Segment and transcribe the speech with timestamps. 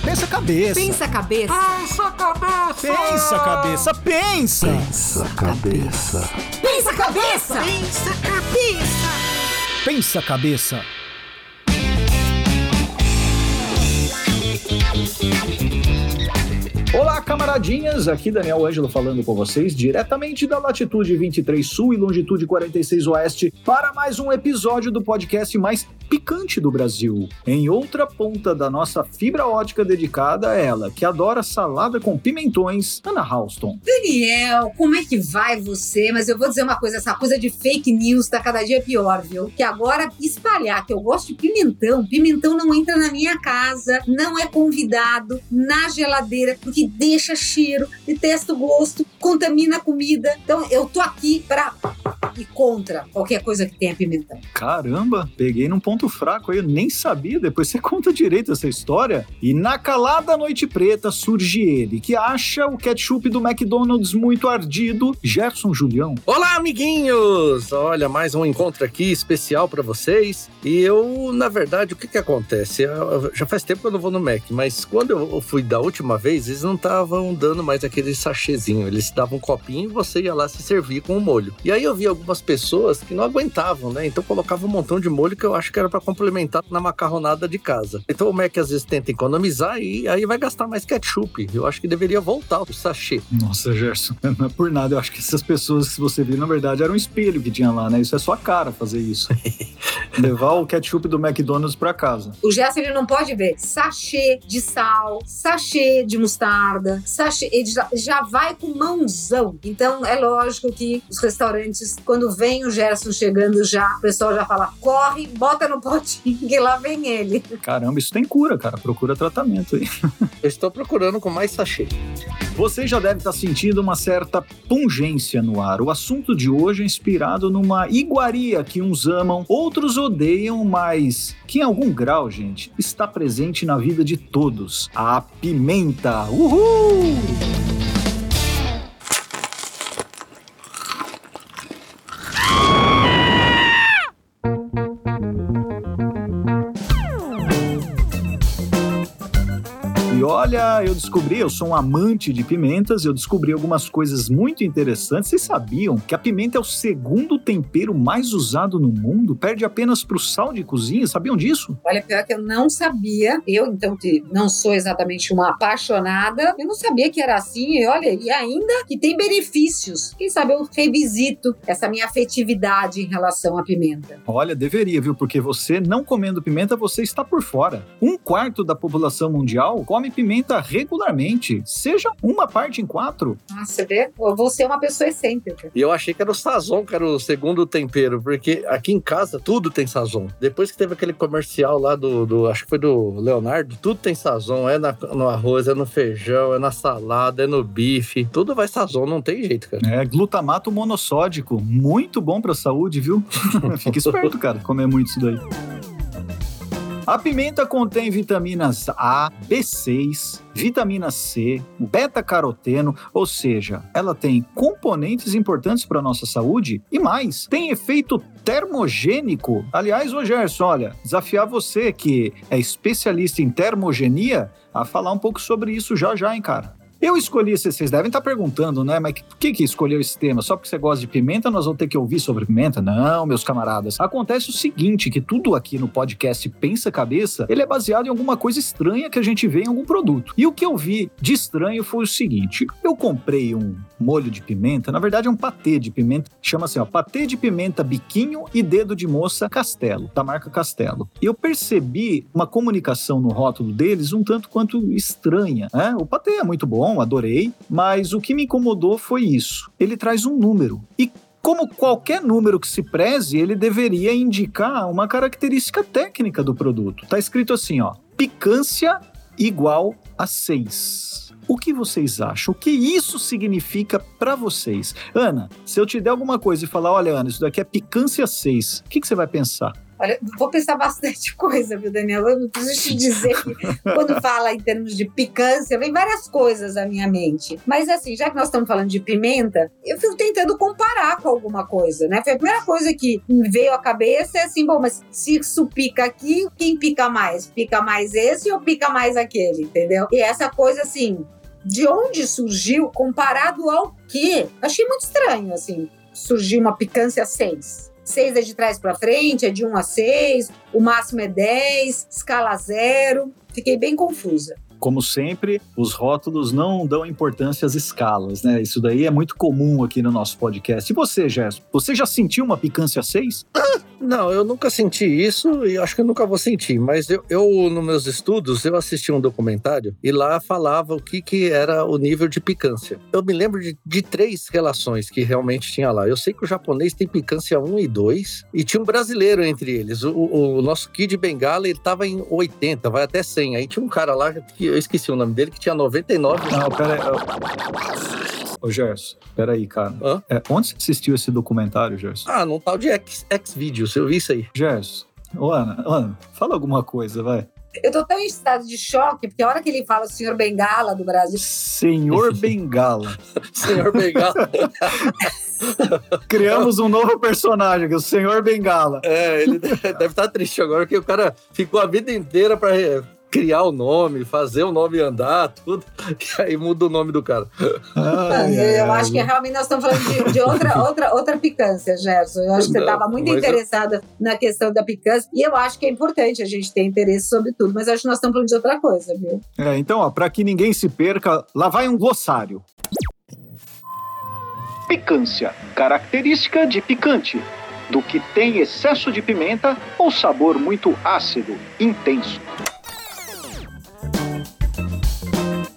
[0.00, 0.80] Pensa a cabeça.
[0.80, 1.52] Pensa a cabeça.
[1.52, 2.74] Pensa cabeça.
[2.80, 4.66] Pensa a cabeça, pensa.
[4.66, 6.30] Pensa cabeça.
[6.62, 7.60] Pensa a cabeça.
[7.60, 9.10] Pensa cabeça.
[9.84, 10.82] Pensa a cabeça.
[16.96, 18.06] Olá, camaradinhas!
[18.06, 23.52] Aqui Daniel Ângelo falando com vocês diretamente da latitude 23 sul e longitude 46 oeste
[23.64, 27.28] para mais um episódio do podcast mais picante do Brasil.
[27.44, 33.00] Em outra ponta da nossa fibra ótica dedicada a ela, que adora salada com pimentões,
[33.04, 33.78] Ana Halston.
[33.84, 36.12] Daniel, como é que vai você?
[36.12, 39.22] Mas eu vou dizer uma coisa, essa coisa de fake news tá cada dia pior,
[39.22, 39.46] viu?
[39.56, 44.38] Que agora espalhar que eu gosto de pimentão, pimentão não entra na minha casa, não
[44.38, 50.36] é convidado na geladeira, porque deixa cheiro, detesta o gosto, contamina a comida.
[50.44, 51.74] Então eu tô aqui pra
[52.36, 54.40] e contra qualquer coisa que tenha pimentão.
[54.52, 57.38] Caramba, peguei num ponto fraco aí, eu nem sabia.
[57.38, 59.26] Depois você conta direito essa história.
[59.40, 65.16] E na calada noite preta surge ele, que acha o ketchup do McDonald's muito ardido,
[65.22, 66.14] Gerson Julião.
[66.26, 67.72] Olá, amiguinhos!
[67.72, 70.48] Olha, mais um encontro aqui especial para vocês.
[70.64, 72.82] E eu, na verdade, o que que acontece?
[72.82, 75.80] Eu- já faz tempo que eu não vou no Mac, mas quando eu fui da
[75.80, 78.86] última vez, eles não estavam dando mais aquele sachêzinho.
[78.86, 81.54] Eles davam um copinho e você ia lá se servir com o molho.
[81.64, 84.06] E aí eu vi algumas pessoas que não aguentavam, né?
[84.06, 87.48] Então colocava um montão de molho que eu acho que era para complementar na macarronada
[87.48, 88.02] de casa.
[88.08, 91.48] Então o Mac às vezes tenta economizar e aí vai gastar mais ketchup.
[91.52, 93.20] Eu acho que deveria voltar o sachê.
[93.30, 94.94] Nossa, Gerson, não é por nada.
[94.94, 97.70] Eu acho que essas pessoas que você viu, na verdade, era um espelho que tinha
[97.70, 98.00] lá, né?
[98.00, 99.28] Isso é sua cara fazer isso.
[100.18, 102.32] Levar o ketchup do McDonald's pra casa.
[102.42, 106.63] O Gerson ele não pode ver sachê de sal, sachê de mostarda,
[107.04, 109.58] sachê, ele já, já vai com mãozão.
[109.64, 114.44] Então é lógico que os restaurantes, quando vem o Gerson chegando já, o pessoal já
[114.44, 117.40] fala: corre, bota no potinho que lá vem ele.
[117.62, 118.76] Caramba, isso tem cura, cara.
[118.76, 119.88] Procura tratamento aí.
[120.42, 121.86] Eu estou procurando com mais sachê.
[122.56, 125.80] Você já deve estar sentindo uma certa pungência no ar.
[125.80, 131.58] O assunto de hoje é inspirado numa iguaria que uns amam, outros odeiam, mas que
[131.58, 134.88] em algum grau, gente, está presente na vida de todos.
[134.94, 136.26] A pimenta.
[136.44, 137.63] Uhul!
[150.44, 155.30] Olha, eu descobri, eu sou um amante de pimentas, eu descobri algumas coisas muito interessantes.
[155.30, 159.34] Vocês sabiam que a pimenta é o segundo tempero mais usado no mundo?
[159.34, 161.06] Perde apenas para o sal de cozinha?
[161.06, 161.78] Sabiam disso?
[161.82, 163.40] Olha, pior que eu não sabia.
[163.48, 167.78] Eu, então, que não sou exatamente uma apaixonada, eu não sabia que era assim.
[167.78, 170.12] E olha, e ainda que tem benefícios.
[170.12, 174.20] Quem sabe eu revisito essa minha afetividade em relação à pimenta.
[174.26, 175.14] Olha, deveria, viu?
[175.14, 177.82] Porque você não comendo pimenta, você está por fora.
[178.02, 183.36] Um quarto da população mundial come pimenta regularmente, seja uma parte em quatro.
[183.50, 184.10] Nossa, você vê?
[184.18, 185.70] Eu vou ser uma pessoa excêntrica.
[185.74, 189.00] E eu achei que era o sazon, que era o segundo tempero, porque aqui em
[189.00, 190.28] casa tudo tem sazon.
[190.40, 194.14] Depois que teve aquele comercial lá do, do- acho que foi do Leonardo, tudo tem
[194.14, 194.68] sazon.
[194.68, 198.24] É na- no arroz, é no feijão, é na salada, é no bife.
[198.32, 199.86] Tudo vai sazon, não tem jeito, cara.
[199.86, 203.22] É, glutamato monossódico, muito bom pra saúde, viu?
[203.78, 205.38] Fica esperto, cara, comer muito isso daí.
[207.06, 215.84] A pimenta contém vitaminas A, B6, vitamina C, beta-caroteno, ou seja, ela tem componentes importantes
[215.84, 219.66] para nossa saúde e mais, tem efeito termogênico.
[219.70, 225.40] Aliás, ô Gerson, olha, desafiar você que é especialista em termogenia a falar um pouco
[225.42, 226.74] sobre isso já já, hein, cara.
[227.04, 228.98] Eu escolhi vocês devem estar perguntando, né?
[228.98, 230.40] Mas por que, que escolheu esse tema?
[230.40, 232.80] Só porque você gosta de pimenta, nós vamos ter que ouvir sobre pimenta?
[232.80, 234.00] Não, meus camaradas.
[234.00, 238.38] Acontece o seguinte, que tudo aqui no podcast Pensa Cabeça, ele é baseado em alguma
[238.38, 240.32] coisa estranha que a gente vê em algum produto.
[240.34, 244.40] E o que eu vi de estranho foi o seguinte, eu comprei um molho de
[244.40, 248.44] pimenta, na verdade é um patê de pimenta, chama assim, ó, patê de pimenta biquinho
[248.52, 251.08] e dedo de moça Castelo, da marca Castelo.
[251.20, 255.94] E eu percebi uma comunicação no rótulo deles um tanto quanto estranha, né?
[255.98, 259.70] O patê é muito bom, adorei, mas o que me incomodou foi isso.
[259.78, 260.80] Ele traz um número.
[260.98, 261.10] E
[261.42, 267.06] como qualquer número que se preze, ele deveria indicar uma característica técnica do produto.
[267.06, 269.00] Tá escrito assim, ó: picância
[269.38, 271.34] igual a 6.
[271.46, 272.52] O que vocês acham?
[272.52, 274.94] O que isso significa para vocês?
[275.14, 278.26] Ana, se eu te der alguma coisa e falar, olha, Ana, isso daqui é picância
[278.26, 279.72] 6, o que, que você vai pensar?
[280.04, 282.28] Olha, vou pensar bastante coisa, viu, Daniel?
[282.28, 286.84] Eu preciso te dizer que quando fala em termos de picância, vem várias coisas à
[286.84, 287.58] minha mente.
[287.64, 291.66] Mas assim, já que nós estamos falando de pimenta, eu fico tentando comparar com alguma
[291.66, 292.20] coisa, né?
[292.22, 295.66] Foi a primeira coisa que me veio à cabeça é assim, bom, mas se isso
[295.68, 297.46] pica aqui, quem pica mais?
[297.46, 300.06] Pica mais esse ou pica mais aquele, entendeu?
[300.12, 301.24] E essa coisa assim,
[301.64, 304.46] de onde surgiu comparado ao quê?
[304.60, 307.93] Achei muito estranho, assim, surgiu uma picância 6.
[308.04, 312.08] 6 é de trás para frente, é de 1 a 6, o máximo é 10,
[312.10, 313.32] escala 0.
[313.52, 314.56] Fiquei bem confusa.
[314.84, 318.60] Como sempre, os rótulos não dão importância às escalas, né?
[318.60, 320.92] Isso daí é muito comum aqui no nosso podcast.
[320.92, 321.62] E você, Gerson?
[321.72, 323.46] Você já sentiu uma picância 6?
[324.04, 326.78] Não, eu nunca senti isso e acho que eu nunca vou sentir.
[326.78, 331.22] Mas eu, eu, nos meus estudos, eu assisti um documentário e lá falava o que,
[331.22, 333.00] que era o nível de picância.
[333.10, 336.06] Eu me lembro de, de três relações que realmente tinha lá.
[336.06, 339.72] Eu sei que o japonês tem picância 1 e 2 e tinha um brasileiro entre
[339.72, 340.02] eles.
[340.02, 343.56] O, o, o nosso Kid Bengala, ele tava em 80, vai até 100.
[343.56, 346.50] Aí tinha um cara lá, que eu esqueci o nome dele, que tinha 99.
[346.50, 347.00] Não, pera aí.
[348.60, 349.94] Ô, Gerson, peraí, cara.
[350.02, 350.22] Hã?
[350.28, 352.30] É, onde você assistiu esse documentário, Gerson?
[352.30, 354.46] Ah, num tal de X, X-Videos, eu vi isso aí.
[354.54, 355.06] Gerson,
[355.36, 357.46] ô, Ana, Ana, fala alguma coisa, vai.
[357.82, 360.36] Eu tô tão em estado de choque, porque a hora que ele fala o senhor
[360.36, 363.16] Bengala do Brasil, Senhor Bengala.
[363.52, 364.48] Senhor Bengala.
[366.28, 369.00] Criamos um novo personagem, que é o Senhor Bengala.
[369.04, 372.70] é, ele deve estar triste agora, que o cara ficou a vida inteira pra
[373.34, 375.84] criar o nome, fazer o nome andar, tudo.
[376.38, 377.46] E aí muda o nome do cara.
[377.96, 381.96] Ai, eu ai, acho que realmente nós estamos falando de, de outra, outra, outra picância,
[381.96, 382.42] Gerson.
[382.42, 385.28] Eu acho que você estava muito mas eu- interessada na questão da picância.
[385.34, 388.02] E eu acho que é importante a gente ter interesse sobre tudo, mas eu acho
[388.02, 389.40] que nós estamos falando de outra coisa, viu?
[389.58, 392.62] É, então, ó, pra que ninguém se perca, lá vai um glossário.
[394.86, 397.42] Picância, característica de picante,
[397.90, 402.40] do que tem excesso de pimenta ou sabor muito ácido, intenso.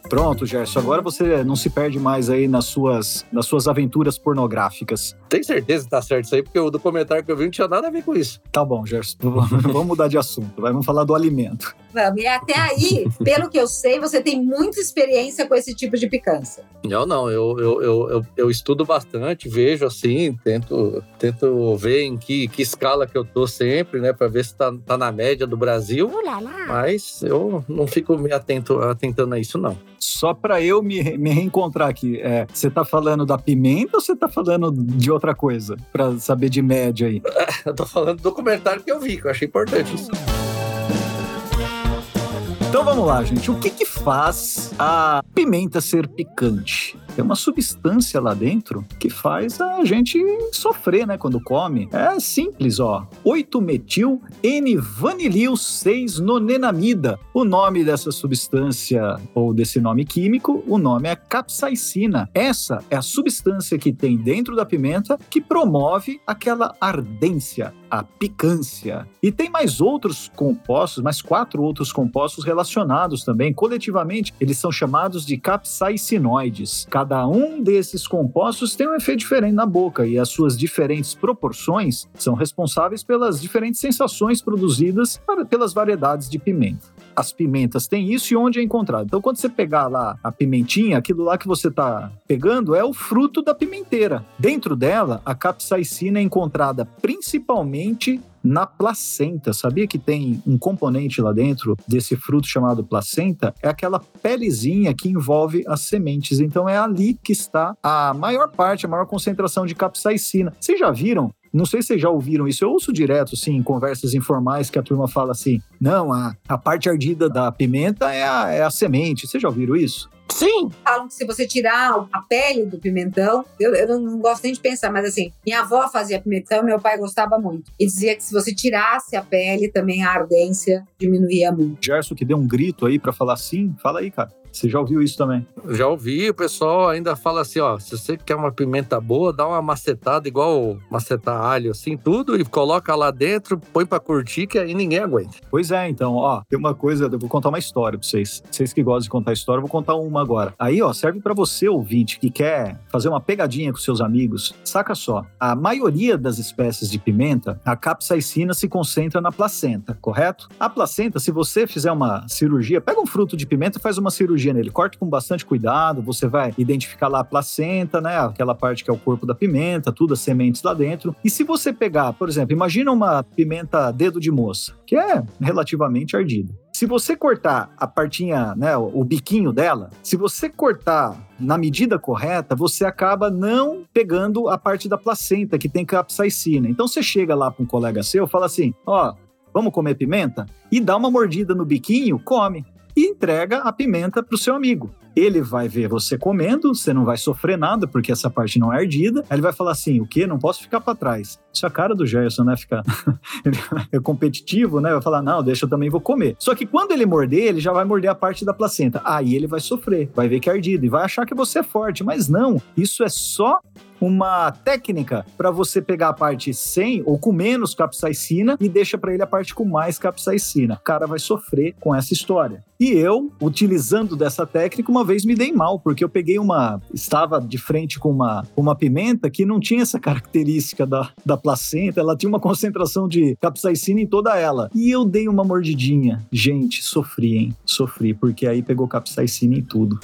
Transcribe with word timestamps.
Pronto, 0.09 0.45
Gerson, 0.45 0.79
agora 0.79 1.01
você 1.01 1.43
não 1.43 1.55
se 1.55 1.69
perde 1.69 1.99
mais 1.99 2.29
aí 2.29 2.47
nas 2.47 2.65
suas, 2.65 3.25
nas 3.31 3.45
suas 3.45 3.67
aventuras 3.67 4.17
pornográficas. 4.17 5.15
Tem 5.27 5.43
certeza 5.43 5.83
que 5.83 5.89
tá 5.89 6.01
certo 6.01 6.25
isso 6.25 6.35
aí, 6.35 6.43
porque 6.43 6.57
o 6.57 6.69
documentário 6.69 7.23
que 7.23 7.31
eu 7.31 7.35
vi 7.35 7.43
não 7.45 7.51
tinha 7.51 7.67
nada 7.67 7.87
a 7.87 7.91
ver 7.91 8.03
com 8.03 8.15
isso. 8.15 8.39
Tá 8.51 8.63
bom, 8.63 8.85
Gerson, 8.85 9.17
vamos 9.19 9.85
mudar 9.85 10.07
de 10.07 10.17
assunto, 10.17 10.61
vai, 10.61 10.71
vamos 10.71 10.85
falar 10.85 11.03
do 11.03 11.13
alimento. 11.13 11.75
Vamos. 11.93 12.21
E 12.21 12.27
até 12.27 12.57
aí, 12.57 13.07
pelo 13.23 13.49
que 13.49 13.59
eu 13.59 13.67
sei, 13.67 13.99
você 13.99 14.21
tem 14.21 14.41
muita 14.41 14.79
experiência 14.79 15.47
com 15.47 15.55
esse 15.55 15.73
tipo 15.73 15.97
de 15.97 16.07
picância. 16.07 16.63
Eu 16.83 17.05
não, 17.05 17.29
eu, 17.29 17.59
eu, 17.59 17.81
eu, 17.81 18.09
eu, 18.09 18.25
eu 18.37 18.49
estudo 18.49 18.85
bastante, 18.85 19.49
vejo 19.49 19.85
assim, 19.85 20.37
tento, 20.43 21.03
tento 21.19 21.75
ver 21.75 22.03
em 22.03 22.17
que, 22.17 22.47
que 22.47 22.61
escala 22.61 23.07
que 23.07 23.17
eu 23.17 23.25
tô 23.25 23.47
sempre, 23.47 23.99
né, 23.99 24.13
pra 24.13 24.27
ver 24.27 24.45
se 24.45 24.55
tá, 24.55 24.73
tá 24.85 24.97
na 24.97 25.11
média 25.11 25.45
do 25.45 25.57
Brasil. 25.57 26.09
Mas 26.67 27.21
eu 27.23 27.63
não 27.67 27.87
fico 27.87 28.17
me 28.17 28.31
atento, 28.31 28.79
atentando 28.79 29.35
a 29.35 29.39
isso, 29.39 29.57
não. 29.57 29.77
Só 29.99 30.33
pra 30.33 30.61
eu 30.61 30.81
me, 30.81 31.17
me 31.17 31.29
reencontrar 31.29 31.89
aqui, 31.89 32.19
é, 32.21 32.47
você 32.51 32.69
tá 32.69 32.85
falando 32.85 33.25
da 33.25 33.37
pimenta 33.37 33.97
ou 33.97 34.01
você 34.01 34.15
tá 34.15 34.27
falando 34.27 34.71
de 34.71 35.11
outra 35.11 35.35
coisa? 35.35 35.77
Pra 35.91 36.17
saber 36.17 36.49
de 36.49 36.61
média 36.61 37.07
aí. 37.07 37.21
Eu 37.65 37.73
tô 37.73 37.85
falando 37.85 38.17
do 38.17 38.23
documentário 38.23 38.81
que 38.81 38.89
eu 38.89 38.99
vi, 38.99 39.17
que 39.17 39.27
eu 39.27 39.31
achei 39.31 39.47
importante 39.47 39.93
isso. 39.93 40.09
Então 42.69 42.83
vamos 42.83 43.05
lá, 43.05 43.23
gente. 43.23 43.49
O 43.51 43.59
que 43.59 43.69
que 43.69 43.85
faz 43.85 44.73
a 44.79 45.23
pimenta 45.33 45.81
ser 45.81 46.07
picante? 46.07 46.96
Tem 47.17 47.25
uma 47.25 47.35
substância 47.35 48.21
lá 48.21 48.35
dentro 48.35 48.85
que 48.99 49.09
faz 49.09 49.59
a 49.59 49.83
gente 49.83 50.23
sofrer, 50.51 51.07
né, 51.07 51.17
quando 51.17 51.41
come. 51.41 51.89
É 51.91 52.19
simples, 52.19 52.79
ó. 52.79 53.07
8-metil 53.25 54.21
N-vanilil 54.43 55.53
6-nonenamida. 55.53 57.17
O 57.33 57.43
nome 57.43 57.83
dessa 57.83 58.11
substância 58.11 59.15
ou 59.33 59.51
desse 59.51 59.81
nome 59.81 60.05
químico, 60.05 60.63
o 60.67 60.77
nome 60.77 61.09
é 61.09 61.15
capsaicina. 61.15 62.29
Essa 62.35 62.83
é 62.87 62.95
a 62.95 63.01
substância 63.01 63.79
que 63.79 63.91
tem 63.91 64.15
dentro 64.15 64.55
da 64.55 64.63
pimenta 64.63 65.17
que 65.27 65.41
promove 65.41 66.21
aquela 66.27 66.75
ardência, 66.79 67.73
a 67.89 68.03
picância. 68.03 69.07
E 69.23 69.31
tem 69.31 69.49
mais 69.49 69.81
outros 69.81 70.31
compostos, 70.35 71.03
mais 71.03 71.19
quatro 71.19 71.63
outros 71.63 71.91
compostos 71.91 72.45
relacionados 72.45 73.23
também. 73.23 73.51
Coletivamente, 73.51 74.35
eles 74.39 74.59
são 74.59 74.71
chamados 74.71 75.25
de 75.25 75.35
capsaicinoides. 75.35 76.85
Cada 76.91 77.06
um 77.27 77.61
desses 77.61 78.07
compostos 78.07 78.75
tem 78.75 78.87
um 78.87 78.95
efeito 78.95 79.19
diferente 79.19 79.53
na 79.53 79.65
boca 79.65 80.05
e 80.05 80.19
as 80.19 80.29
suas 80.29 80.57
diferentes 80.57 81.13
proporções 81.13 82.07
são 82.15 82.33
responsáveis 82.33 83.03
pelas 83.03 83.41
diferentes 83.41 83.79
sensações 83.79 84.41
produzidas 84.41 85.21
pelas 85.49 85.73
variedades 85.73 86.29
de 86.29 86.39
pimenta. 86.39 86.96
As 87.17 87.33
pimentas 87.33 87.87
têm 87.87 88.13
isso 88.13 88.31
e 88.31 88.37
onde 88.37 88.59
é 88.59 88.63
encontrado. 88.63 89.07
Então, 89.07 89.19
quando 89.19 89.37
você 89.37 89.49
pegar 89.49 89.87
lá 89.87 90.19
a 90.23 90.31
pimentinha, 90.31 90.99
aquilo 90.99 91.23
lá 91.23 91.35
que 91.35 91.47
você 91.47 91.67
está 91.67 92.11
pegando 92.27 92.75
é 92.75 92.83
o 92.83 92.93
fruto 92.93 93.41
da 93.41 93.55
pimenteira. 93.55 94.23
Dentro 94.37 94.75
dela, 94.75 95.19
a 95.25 95.33
capsaicina 95.33 96.19
é 96.19 96.21
encontrada 96.21 96.85
principalmente 97.01 98.21
na 98.43 98.67
placenta. 98.67 99.51
Sabia 99.51 99.87
que 99.87 99.97
tem 99.97 100.41
um 100.45 100.59
componente 100.59 101.19
lá 101.19 101.33
dentro 101.33 101.75
desse 101.87 102.15
fruto 102.15 102.47
chamado 102.47 102.83
placenta? 102.83 103.53
É 103.63 103.67
aquela 103.67 103.99
pelezinha 103.99 104.93
que 104.93 105.09
envolve 105.09 105.63
as 105.67 105.81
sementes. 105.81 106.39
Então 106.39 106.69
é 106.69 106.77
ali 106.77 107.15
que 107.15 107.33
está 107.33 107.75
a 107.81 108.13
maior 108.13 108.49
parte, 108.51 108.85
a 108.85 108.89
maior 108.89 109.07
concentração 109.07 109.65
de 109.65 109.73
capsaicina. 109.73 110.53
Vocês 110.59 110.79
já 110.79 110.91
viram? 110.91 111.33
Não 111.57 111.65
sei 111.65 111.81
se 111.81 111.87
vocês 111.87 112.01
já 112.01 112.09
ouviram 112.09 112.47
isso. 112.47 112.63
Eu 112.63 112.69
ouço 112.69 112.93
direto, 112.93 113.33
assim, 113.33 113.55
em 113.55 113.63
conversas 113.63 114.13
informais 114.13 114.69
que 114.69 114.77
a 114.77 114.83
turma 114.83 115.07
fala 115.07 115.31
assim: 115.31 115.59
não, 115.81 116.13
a, 116.13 116.35
a 116.47 116.57
parte 116.57 116.87
ardida 116.87 117.27
da 117.27 117.51
pimenta 117.51 118.13
é 118.13 118.23
a, 118.23 118.49
é 118.51 118.61
a 118.61 118.69
semente. 118.69 119.25
Vocês 119.25 119.41
já 119.41 119.49
ouviram 119.49 119.75
isso? 119.75 120.07
Sim! 120.29 120.69
Falam 120.83 121.07
que 121.07 121.15
se 121.15 121.25
você 121.25 121.47
tirar 121.47 122.07
a 122.13 122.21
pele 122.21 122.65
do 122.65 122.77
pimentão, 122.77 123.43
eu, 123.59 123.73
eu 123.73 123.87
não, 123.99 124.19
gosto 124.19 124.43
nem 124.43 124.53
de 124.53 124.59
pensar, 124.59 124.91
mas 124.91 125.05
assim, 125.05 125.31
minha 125.43 125.61
avó 125.61 125.87
fazia 125.89 126.21
pimentão, 126.21 126.63
meu 126.63 126.79
pai 126.79 126.95
gostava 126.97 127.39
muito. 127.39 127.71
E 127.79 127.85
dizia 127.87 128.15
que 128.15 128.21
se 128.21 128.33
você 128.33 128.53
tirasse 128.53 129.15
a 129.15 129.23
pele, 129.23 129.71
também 129.71 130.03
a 130.03 130.11
ardência 130.11 130.85
diminuía 130.99 131.51
muito. 131.51 131.83
Gerson 131.83 132.13
que 132.13 132.25
deu 132.25 132.37
um 132.37 132.45
grito 132.45 132.85
aí 132.85 132.99
pra 132.99 133.11
falar 133.11 133.37
sim, 133.37 133.73
fala 133.81 134.01
aí, 134.01 134.11
cara. 134.11 134.29
Você 134.57 134.67
já 134.67 134.79
ouviu 134.79 135.03
isso 135.03 135.15
também? 135.15 135.45
Já 135.69 135.87
ouvi, 135.87 136.29
o 136.29 136.33
pessoal 136.33 136.89
ainda 136.89 137.15
fala 137.15 137.41
assim, 137.41 137.59
ó, 137.59 137.77
se 137.77 137.95
você 137.95 138.17
quer 138.17 138.35
uma 138.35 138.51
pimenta 138.51 138.99
boa, 138.99 139.31
dá 139.31 139.47
uma 139.47 139.61
macetada 139.61 140.27
igual 140.27 140.77
macetar 140.89 141.39
alho, 141.39 141.69
assim, 141.69 141.95
tudo, 141.95 142.35
e 142.35 142.43
coloca 142.43 142.95
lá 142.95 143.11
dentro, 143.11 143.59
põe 143.71 143.85
pra 143.85 143.99
curtir, 143.99 144.47
que 144.47 144.57
aí 144.57 144.73
ninguém 144.73 144.97
aguenta. 144.99 145.37
Pois 145.51 145.69
é, 145.69 145.87
então, 145.87 146.15
ó, 146.15 146.41
tem 146.49 146.57
uma 146.57 146.73
coisa, 146.73 147.05
eu 147.05 147.19
vou 147.19 147.29
contar 147.29 147.49
uma 147.49 147.59
história 147.59 147.99
pra 147.99 148.07
vocês. 148.07 148.41
Vocês 148.49 148.73
que 148.73 148.81
gostam 148.81 149.03
de 149.03 149.09
contar 149.09 149.33
história, 149.33 149.59
eu 149.59 149.61
vou 149.61 149.69
contar 149.69 149.93
uma 149.95 150.21
agora. 150.21 150.55
Aí, 150.57 150.81
ó, 150.81 150.91
serve 150.91 151.19
pra 151.21 151.35
você, 151.35 151.69
ouvinte, 151.69 152.19
que 152.19 152.31
quer 152.31 152.79
fazer 152.89 153.09
uma 153.09 153.21
pegadinha 153.21 153.71
com 153.71 153.77
seus 153.77 154.01
amigos. 154.01 154.55
Saca 154.63 154.95
só, 154.95 155.23
a 155.39 155.55
maioria 155.55 156.17
das 156.17 156.39
espécies 156.39 156.89
de 156.89 156.97
pimenta, 156.97 157.61
a 157.63 157.75
capsaicina 157.75 158.55
se 158.55 158.67
concentra 158.67 159.21
na 159.21 159.31
placenta, 159.31 159.95
correto? 160.01 160.49
A 160.59 160.67
placenta, 160.67 161.19
se 161.19 161.31
você 161.31 161.67
fizer 161.67 161.91
uma 161.91 162.27
cirurgia, 162.27 162.81
pega 162.81 162.99
um 162.99 163.05
fruto 163.05 163.37
de 163.37 163.45
pimenta 163.45 163.77
e 163.77 163.81
faz 163.81 163.99
uma 163.99 164.09
cirurgia 164.09 164.46
cirurgia 164.47 164.53
nele. 164.53 164.71
Corte 164.71 164.97
com 164.97 165.07
bastante 165.07 165.45
cuidado, 165.45 166.01
você 166.01 166.27
vai 166.27 166.53
identificar 166.57 167.07
lá 167.07 167.19
a 167.19 167.23
placenta, 167.23 167.99
né? 167.99 168.17
Aquela 168.17 168.55
parte 168.55 168.83
que 168.83 168.89
é 168.89 168.93
o 168.93 168.97
corpo 168.97 169.25
da 169.25 169.35
pimenta, 169.35 169.91
tudo, 169.91 170.13
as 170.13 170.19
sementes 170.19 170.63
lá 170.63 170.73
dentro. 170.73 171.15
E 171.23 171.29
se 171.29 171.43
você 171.43 171.73
pegar, 171.73 172.13
por 172.13 172.29
exemplo, 172.29 172.53
imagina 172.53 172.91
uma 172.91 173.23
pimenta 173.23 173.91
dedo 173.91 174.19
de 174.19 174.31
moça, 174.31 174.73
que 174.85 174.95
é 174.95 175.23
relativamente 175.39 176.15
ardida. 176.15 176.53
Se 176.73 176.85
você 176.85 177.15
cortar 177.15 177.71
a 177.75 177.87
partinha, 177.87 178.53
né, 178.55 178.77
o 178.77 179.03
biquinho 179.03 179.51
dela, 179.51 179.89
se 180.03 180.15
você 180.15 180.47
cortar 180.47 181.17
na 181.39 181.57
medida 181.57 181.97
correta, 181.97 182.55
você 182.55 182.85
acaba 182.85 183.31
não 183.31 183.83
pegando 183.91 184.47
a 184.47 184.57
parte 184.57 184.87
da 184.87 184.97
placenta 184.97 185.57
que 185.57 185.67
tem 185.67 185.83
capsaicina. 185.83 186.69
Então 186.69 186.87
você 186.87 187.01
chega 187.01 187.33
lá 187.33 187.49
para 187.49 187.63
um 187.63 187.65
colega 187.65 188.03
seu, 188.03 188.27
fala 188.27 188.45
assim: 188.45 188.75
"Ó, 188.85 189.13
vamos 189.51 189.73
comer 189.73 189.95
pimenta?" 189.95 190.45
E 190.71 190.79
dá 190.79 190.95
uma 190.95 191.09
mordida 191.09 191.55
no 191.55 191.65
biquinho, 191.65 192.19
come 192.19 192.63
e 192.97 193.05
entrega 193.05 193.59
a 193.59 193.71
pimenta 193.71 194.23
para 194.23 194.33
o 194.33 194.37
seu 194.39 194.55
amigo. 194.55 194.91
Ele 195.15 195.39
vai 195.39 195.67
ver 195.67 195.87
você 195.87 196.17
comendo, 196.17 196.73
você 196.73 196.93
não 196.93 197.05
vai 197.05 197.17
sofrer 197.17 197.57
nada, 197.57 197.87
porque 197.87 198.11
essa 198.11 198.29
parte 198.29 198.59
não 198.59 198.73
é 198.73 198.77
ardida. 198.77 199.21
Aí 199.29 199.35
ele 199.35 199.41
vai 199.41 199.53
falar 199.53 199.71
assim: 199.71 199.99
o 199.99 200.05
quê? 200.05 200.27
Não 200.27 200.37
posso 200.37 200.61
ficar 200.61 200.81
para 200.81 200.95
trás. 200.95 201.39
Isso 201.53 201.65
é 201.65 201.69
a 201.69 201.71
cara 201.71 201.95
do 201.95 202.05
Gerson, 202.05 202.43
né? 202.43 202.57
Ficar 202.57 202.83
é 203.91 203.99
competitivo, 203.99 204.79
né? 204.79 204.91
Vai 204.91 205.01
falar: 205.01 205.21
não, 205.21 205.43
deixa 205.43 205.65
eu 205.65 205.69
também 205.69 205.89
vou 205.89 206.01
comer. 206.01 206.35
Só 206.39 206.53
que 206.53 206.65
quando 206.65 206.91
ele 206.91 207.05
morder, 207.05 207.45
ele 207.45 207.59
já 207.59 207.71
vai 207.71 207.85
morder 207.85 208.11
a 208.11 208.15
parte 208.15 208.45
da 208.45 208.53
placenta. 208.53 209.01
Aí 209.03 209.35
ele 209.35 209.47
vai 209.47 209.59
sofrer, 209.59 210.09
vai 210.13 210.27
ver 210.27 210.39
que 210.39 210.49
é 210.49 210.53
ardido 210.53 210.85
e 210.85 210.89
vai 210.89 211.03
achar 211.03 211.25
que 211.25 211.33
você 211.35 211.59
é 211.59 211.63
forte. 211.63 212.03
Mas 212.03 212.27
não, 212.27 212.61
isso 212.75 213.03
é 213.03 213.09
só 213.09 213.59
uma 213.99 214.51
técnica 214.51 215.25
para 215.37 215.51
você 215.51 215.81
pegar 215.81 216.09
a 216.09 216.13
parte 216.13 216.53
sem 216.53 217.01
ou 217.05 217.17
com 217.17 217.31
menos 217.31 217.73
capsaicina 217.73 218.57
e 218.59 218.69
deixa 218.69 218.97
para 218.97 219.13
ele 219.13 219.23
a 219.23 219.27
parte 219.27 219.53
com 219.53 219.65
mais 219.65 219.97
capsaicina. 219.97 220.75
O 220.75 220.83
cara 220.83 221.07
vai 221.07 221.19
sofrer 221.19 221.75
com 221.79 221.93
essa 221.93 222.13
história. 222.13 222.63
E 222.79 222.91
eu, 222.91 223.31
utilizando 223.41 224.15
dessa 224.15 224.45
técnica, 224.45 224.91
uma 224.91 225.03
vez 225.03 225.25
me 225.25 225.33
dei 225.33 225.51
mal, 225.51 225.79
porque 225.79 226.03
eu 226.03 226.09
peguei 226.09 226.37
uma. 226.37 226.79
Estava 226.93 227.41
de 227.41 227.57
frente 227.57 227.97
com 227.97 228.11
uma, 228.11 228.45
uma 228.55 228.75
pimenta 228.75 229.31
que 229.31 229.45
não 229.45 229.59
tinha 229.59 229.81
essa 229.81 229.97
característica 229.99 230.85
da, 230.85 231.09
da 231.25 231.35
placenta, 231.35 231.99
ela 231.99 232.15
tinha 232.15 232.29
uma 232.29 232.39
concentração 232.39 233.07
de 233.07 233.35
capsaicina 233.41 233.99
em 233.99 234.05
toda 234.05 234.37
ela. 234.37 234.69
E 234.75 234.91
eu 234.91 235.03
dei 235.03 235.27
uma 235.27 235.43
mordidinha. 235.43 236.23
Gente, 236.31 236.83
sofri, 236.83 237.37
hein? 237.37 237.55
Sofri, 237.65 238.13
porque 238.13 238.45
aí 238.45 238.61
pegou 238.61 238.87
capsaicina 238.87 239.55
em 239.55 239.63
tudo. 239.63 239.99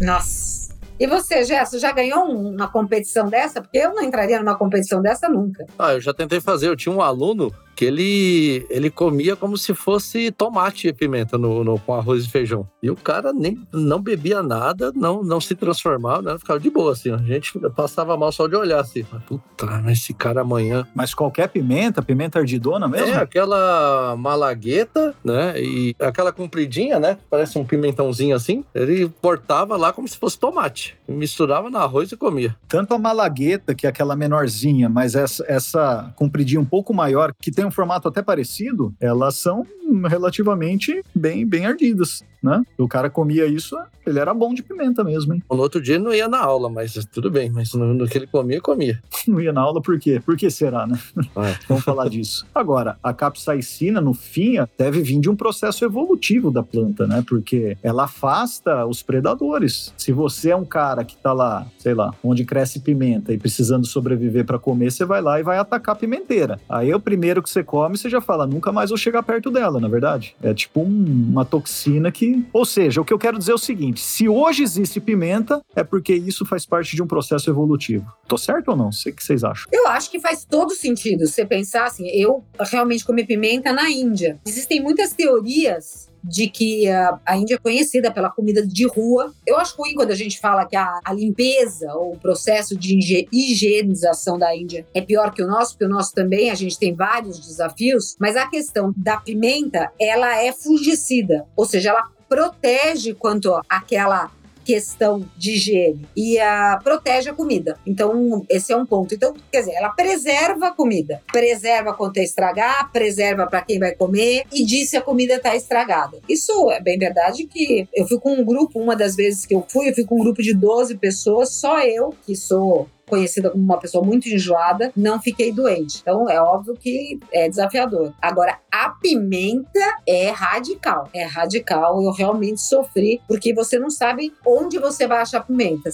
Nossa. 0.00 0.57
E 1.00 1.06
você, 1.06 1.44
Gerson, 1.44 1.78
já 1.78 1.92
ganhou 1.92 2.24
uma 2.24 2.68
competição 2.68 3.28
dessa? 3.28 3.62
Porque 3.62 3.78
eu 3.78 3.94
não 3.94 4.02
entraria 4.02 4.38
numa 4.38 4.56
competição 4.56 5.00
dessa 5.00 5.28
nunca. 5.28 5.64
Ah, 5.78 5.92
eu 5.92 6.00
já 6.00 6.12
tentei 6.12 6.40
fazer. 6.40 6.68
Eu 6.68 6.76
tinha 6.76 6.92
um 6.94 7.00
aluno 7.00 7.52
que 7.78 7.84
ele, 7.84 8.66
ele 8.70 8.90
comia 8.90 9.36
como 9.36 9.56
se 9.56 9.72
fosse 9.72 10.32
tomate 10.32 10.88
e 10.88 10.92
pimenta 10.92 11.38
no, 11.38 11.62
no, 11.62 11.78
com 11.78 11.94
arroz 11.94 12.24
e 12.24 12.28
feijão. 12.28 12.68
E 12.82 12.90
o 12.90 12.96
cara 12.96 13.32
nem, 13.32 13.56
não 13.72 14.02
bebia 14.02 14.42
nada, 14.42 14.90
não, 14.96 15.22
não 15.22 15.40
se 15.40 15.54
transformava, 15.54 16.20
né? 16.22 16.38
ficava 16.40 16.58
de 16.58 16.68
boa, 16.70 16.90
assim. 16.90 17.12
A 17.12 17.18
gente 17.18 17.56
passava 17.76 18.16
mal 18.16 18.32
só 18.32 18.48
de 18.48 18.56
olhar, 18.56 18.80
assim. 18.80 19.04
Puta, 19.28 19.66
mas 19.80 19.98
esse 19.98 20.12
cara 20.12 20.40
amanhã... 20.40 20.88
Mas 20.92 21.14
qualquer 21.14 21.48
pimenta, 21.50 22.02
pimenta 22.02 22.40
ardidona 22.40 22.88
mesmo? 22.88 23.14
É, 23.14 23.18
aquela 23.18 24.16
malagueta, 24.16 25.14
né? 25.24 25.54
E 25.62 25.94
aquela 26.00 26.32
compridinha, 26.32 26.98
né? 26.98 27.16
Parece 27.30 27.60
um 27.60 27.64
pimentãozinho 27.64 28.34
assim. 28.34 28.64
Ele 28.74 29.08
cortava 29.22 29.76
lá 29.76 29.92
como 29.92 30.08
se 30.08 30.18
fosse 30.18 30.36
tomate. 30.36 30.98
Misturava 31.06 31.70
no 31.70 31.78
arroz 31.78 32.10
e 32.10 32.16
comia. 32.16 32.56
Tanto 32.66 32.92
a 32.92 32.98
malagueta, 32.98 33.72
que 33.72 33.86
é 33.86 33.90
aquela 33.90 34.16
menorzinha, 34.16 34.88
mas 34.88 35.14
essa, 35.14 35.44
essa 35.46 36.12
compridinha 36.16 36.60
um 36.60 36.64
pouco 36.64 36.92
maior, 36.92 37.32
que 37.40 37.52
tem 37.52 37.67
um 37.68 37.70
formato 37.70 38.08
até 38.08 38.22
parecido, 38.22 38.94
elas 39.00 39.36
são 39.36 39.66
relativamente 40.08 41.02
bem, 41.14 41.46
bem 41.46 41.66
ardidas, 41.66 42.24
né? 42.42 42.62
O 42.76 42.88
cara 42.88 43.10
comia 43.10 43.46
isso, 43.46 43.76
ele 44.06 44.18
era 44.18 44.32
bom 44.32 44.54
de 44.54 44.62
pimenta 44.62 45.04
mesmo, 45.04 45.34
hein? 45.34 45.42
No 45.50 45.58
outro 45.58 45.80
dia 45.80 45.98
não 45.98 46.12
ia 46.12 46.28
na 46.28 46.38
aula, 46.38 46.68
mas 46.68 46.94
tudo 47.12 47.30
bem, 47.30 47.50
mas 47.50 47.72
no, 47.74 47.94
no 47.94 48.06
que 48.06 48.18
ele 48.18 48.26
comia, 48.26 48.60
comia. 48.60 49.00
Não 49.28 49.40
ia 49.40 49.52
na 49.52 49.60
aula 49.60 49.82
por 49.82 49.98
quê? 49.98 50.22
Por 50.24 50.36
que 50.36 50.48
será, 50.50 50.86
né? 50.86 50.98
É. 51.36 51.58
Vamos 51.68 51.84
falar 51.84 52.08
disso. 52.08 52.46
Agora, 52.54 52.96
a 53.02 53.12
capsaicina, 53.12 54.00
no 54.00 54.14
fim, 54.14 54.54
deve 54.78 55.02
vir 55.02 55.20
de 55.20 55.28
um 55.28 55.36
processo 55.36 55.84
evolutivo 55.84 56.50
da 56.50 56.62
planta, 56.62 57.06
né? 57.06 57.22
Porque 57.28 57.76
ela 57.82 58.04
afasta 58.04 58.86
os 58.86 59.02
predadores. 59.02 59.92
Se 59.98 60.12
você 60.12 60.50
é 60.50 60.56
um 60.56 60.64
cara 60.64 61.04
que 61.04 61.16
tá 61.16 61.32
lá, 61.32 61.66
sei 61.78 61.92
lá, 61.94 62.14
onde 62.24 62.44
cresce 62.44 62.80
pimenta 62.80 63.32
e 63.32 63.38
precisando 63.38 63.86
sobreviver 63.86 64.46
para 64.46 64.58
comer, 64.58 64.90
você 64.90 65.04
vai 65.04 65.20
lá 65.20 65.38
e 65.38 65.42
vai 65.42 65.58
atacar 65.58 65.94
a 65.94 65.98
pimenteira. 65.98 66.58
Aí 66.68 66.94
o 66.94 67.00
primeiro 67.00 67.42
que 67.42 67.50
você 67.50 67.62
come, 67.62 67.98
você 67.98 68.08
já 68.08 68.20
fala, 68.20 68.46
nunca 68.46 68.72
mais 68.72 68.90
vou 68.90 68.98
chegar 68.98 69.22
perto 69.22 69.50
dela, 69.50 69.80
na 69.80 69.88
verdade. 69.88 70.34
É 70.42 70.54
tipo 70.54 70.80
um, 70.80 71.28
uma 71.30 71.44
toxina 71.44 72.10
que. 72.10 72.27
Ou 72.52 72.64
seja, 72.64 73.00
o 73.00 73.04
que 73.04 73.12
eu 73.12 73.18
quero 73.18 73.38
dizer 73.38 73.52
é 73.52 73.54
o 73.54 73.58
seguinte: 73.58 74.00
se 74.00 74.28
hoje 74.28 74.62
existe 74.62 75.00
pimenta, 75.00 75.60
é 75.74 75.84
porque 75.84 76.14
isso 76.14 76.44
faz 76.44 76.66
parte 76.66 76.94
de 76.94 77.02
um 77.02 77.06
processo 77.06 77.50
evolutivo. 77.50 78.06
Tô 78.26 78.36
certo 78.36 78.68
ou 78.68 78.76
não? 78.76 78.92
Sei 78.92 79.12
o 79.12 79.14
que 79.14 79.24
vocês 79.24 79.44
acham. 79.44 79.66
Eu 79.72 79.88
acho 79.88 80.10
que 80.10 80.20
faz 80.20 80.44
todo 80.44 80.74
sentido. 80.74 81.26
Você 81.26 81.44
pensar 81.44 81.84
assim, 81.84 82.08
eu 82.08 82.44
realmente 82.60 83.04
comi 83.04 83.24
pimenta 83.24 83.72
na 83.72 83.90
Índia. 83.90 84.38
Existem 84.46 84.80
muitas 84.80 85.12
teorias 85.12 86.08
de 86.22 86.48
que 86.48 86.88
a, 86.88 87.18
a, 87.24 87.36
Índia 87.36 87.54
é 87.54 87.58
conhecida 87.58 88.10
pela 88.10 88.30
comida 88.30 88.66
de 88.66 88.86
rua. 88.86 89.32
Eu 89.46 89.56
acho 89.56 89.76
ruim 89.76 89.94
quando 89.94 90.10
a 90.10 90.14
gente 90.14 90.38
fala 90.38 90.66
que 90.66 90.76
a, 90.76 91.00
a 91.04 91.12
limpeza 91.12 91.92
ou 91.94 92.12
o 92.12 92.18
processo 92.18 92.76
de 92.76 93.26
higienização 93.32 94.38
da 94.38 94.54
Índia 94.54 94.86
é 94.94 95.00
pior 95.00 95.32
que 95.32 95.42
o 95.42 95.46
nosso, 95.46 95.72
porque 95.72 95.84
o 95.84 95.88
nosso 95.88 96.12
também 96.12 96.50
a 96.50 96.54
gente 96.54 96.78
tem 96.78 96.94
vários 96.94 97.38
desafios, 97.38 98.16
mas 98.18 98.36
a 98.36 98.48
questão 98.48 98.92
da 98.96 99.18
pimenta, 99.18 99.90
ela 100.00 100.42
é 100.42 100.52
fungicida, 100.52 101.46
ou 101.56 101.64
seja, 101.64 101.90
ela 101.90 102.10
protege 102.28 103.14
quanto 103.14 103.60
aquela 103.68 104.30
questão 104.68 105.24
de 105.34 105.52
higiene 105.52 106.06
e 106.14 106.36
uh, 106.36 106.82
protege 106.84 107.30
a 107.30 107.32
comida. 107.32 107.78
Então, 107.86 108.44
esse 108.50 108.70
é 108.70 108.76
um 108.76 108.84
ponto. 108.84 109.14
Então, 109.14 109.34
quer 109.50 109.60
dizer, 109.60 109.72
ela 109.72 109.88
preserva 109.88 110.66
a 110.66 110.70
comida, 110.70 111.22
preserva 111.32 111.94
quanto 111.94 112.18
é 112.18 112.22
estragar, 112.22 112.92
preserva 112.92 113.46
para 113.46 113.62
quem 113.62 113.78
vai 113.78 113.94
comer 113.94 114.44
e 114.52 114.62
diz 114.66 114.90
se 114.90 114.96
a 114.98 115.00
comida 115.00 115.36
está 115.36 115.56
estragada. 115.56 116.18
Isso 116.28 116.70
é 116.70 116.82
bem 116.82 116.98
verdade 116.98 117.46
que 117.46 117.88
eu 117.94 118.06
fui 118.06 118.20
com 118.20 118.34
um 118.34 118.44
grupo, 118.44 118.78
uma 118.78 118.94
das 118.94 119.16
vezes 119.16 119.46
que 119.46 119.54
eu 119.54 119.64
fui, 119.66 119.88
eu 119.88 119.94
fui 119.94 120.04
com 120.04 120.16
um 120.16 120.22
grupo 120.22 120.42
de 120.42 120.52
12 120.52 120.98
pessoas, 120.98 121.54
só 121.54 121.80
eu, 121.80 122.14
que 122.26 122.36
sou 122.36 122.86
conhecida 123.08 123.50
como 123.50 123.62
uma 123.62 123.78
pessoa 123.78 124.04
muito 124.04 124.28
enjoada, 124.28 124.92
não 124.96 125.20
fiquei 125.20 125.52
doente. 125.52 125.98
Então 126.02 126.28
é 126.28 126.40
óbvio 126.40 126.74
que 126.74 127.18
é 127.32 127.48
desafiador. 127.48 128.12
Agora, 128.20 128.58
a 128.70 128.90
pimenta 128.90 129.80
é 130.06 130.30
radical. 130.30 131.08
É 131.14 131.24
radical. 131.24 132.02
Eu 132.02 132.12
realmente 132.12 132.60
sofri, 132.60 133.20
porque 133.26 133.54
você 133.54 133.78
não 133.78 133.90
sabe 133.90 134.32
onde 134.46 134.78
você 134.78 135.06
vai 135.06 135.20
achar 135.20 135.40
pimenta. 135.40 135.90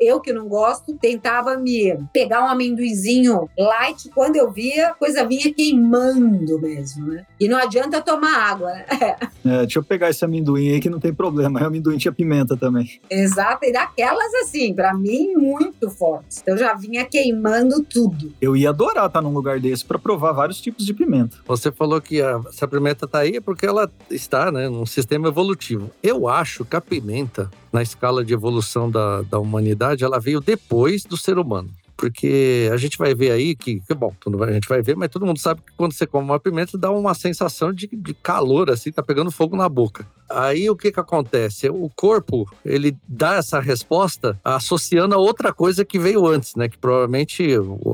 Eu 0.00 0.20
que 0.20 0.32
não 0.32 0.48
gosto, 0.48 0.96
tentava 0.98 1.56
me 1.56 1.98
pegar 2.12 2.44
um 2.44 2.48
amendoizinho 2.48 3.48
light. 3.58 4.10
Quando 4.14 4.36
eu 4.36 4.50
via, 4.50 4.88
a 4.88 4.94
coisa 4.94 5.26
vinha 5.26 5.52
queimando 5.52 6.60
mesmo, 6.60 7.06
né? 7.08 7.26
E 7.40 7.48
não 7.48 7.58
adianta 7.58 8.00
tomar 8.00 8.50
água, 8.50 8.72
né? 8.72 8.86
É, 9.44 9.60
deixa 9.60 9.78
eu 9.78 9.82
pegar 9.82 10.10
esse 10.10 10.22
amendoim 10.22 10.72
aí 10.72 10.80
que 10.80 10.90
não 10.90 11.00
tem 11.00 11.14
problema. 11.14 11.62
O 11.62 11.64
amendoim 11.64 11.96
tinha 11.96 12.12
pimenta 12.12 12.54
também. 12.54 13.00
Exato. 13.08 13.64
E 13.64 13.72
daquelas, 13.72 14.34
assim, 14.42 14.74
para 14.74 14.92
mim, 14.92 15.34
muito 15.36 15.88
fortes. 15.88 16.42
Então 16.42 16.56
já 16.58 16.74
vinha 16.74 17.04
queimando 17.04 17.82
tudo. 17.84 18.32
Eu 18.40 18.56
ia 18.56 18.70
adorar 18.70 19.06
estar 19.06 19.22
num 19.22 19.32
lugar 19.32 19.60
desse 19.60 19.84
para 19.84 19.98
provar 19.98 20.32
vários 20.32 20.60
tipos 20.60 20.84
de 20.84 20.92
pimenta. 20.92 21.38
Você 21.46 21.70
falou 21.72 22.00
que 22.00 22.20
a, 22.20 22.42
se 22.50 22.64
a 22.64 22.68
pimenta 22.68 23.06
tá 23.06 23.20
aí 23.20 23.36
é 23.36 23.40
porque 23.40 23.64
ela 23.64 23.90
está, 24.10 24.50
né, 24.50 24.68
num 24.68 24.84
sistema 24.84 25.28
evolutivo. 25.28 25.90
Eu 26.02 26.28
acho 26.28 26.64
que 26.64 26.76
a 26.76 26.80
pimenta, 26.80 27.50
na 27.72 27.82
escala 27.82 28.24
de 28.24 28.34
evolução 28.34 28.90
da, 28.90 29.22
da 29.22 29.38
humanidade, 29.38 30.04
ela 30.04 30.18
veio 30.18 30.40
depois 30.40 31.04
do 31.04 31.16
ser 31.16 31.38
humano 31.38 31.70
porque 31.98 32.70
a 32.72 32.76
gente 32.76 32.96
vai 32.96 33.12
ver 33.12 33.32
aí 33.32 33.56
que, 33.56 33.80
que 33.80 33.92
bom, 33.92 34.14
a 34.46 34.52
gente 34.52 34.68
vai 34.68 34.80
ver, 34.80 34.96
mas 34.96 35.08
todo 35.10 35.26
mundo 35.26 35.40
sabe 35.40 35.60
que 35.66 35.72
quando 35.76 35.92
você 35.92 36.06
come 36.06 36.30
uma 36.30 36.38
pimenta 36.38 36.78
dá 36.78 36.92
uma 36.92 37.12
sensação 37.12 37.72
de, 37.72 37.88
de 37.92 38.14
calor, 38.14 38.70
assim, 38.70 38.92
tá 38.92 39.02
pegando 39.02 39.32
fogo 39.32 39.56
na 39.56 39.68
boca. 39.68 40.06
Aí 40.28 40.68
o 40.68 40.76
que 40.76 40.92
que 40.92 41.00
acontece? 41.00 41.68
O 41.68 41.90
corpo, 41.94 42.48
ele 42.64 42.96
dá 43.06 43.34
essa 43.34 43.60
resposta 43.60 44.38
associando 44.44 45.14
a 45.14 45.18
outra 45.18 45.52
coisa 45.52 45.84
que 45.84 45.98
veio 45.98 46.26
antes, 46.26 46.54
né? 46.54 46.68
Que 46.68 46.78
provavelmente 46.78 47.46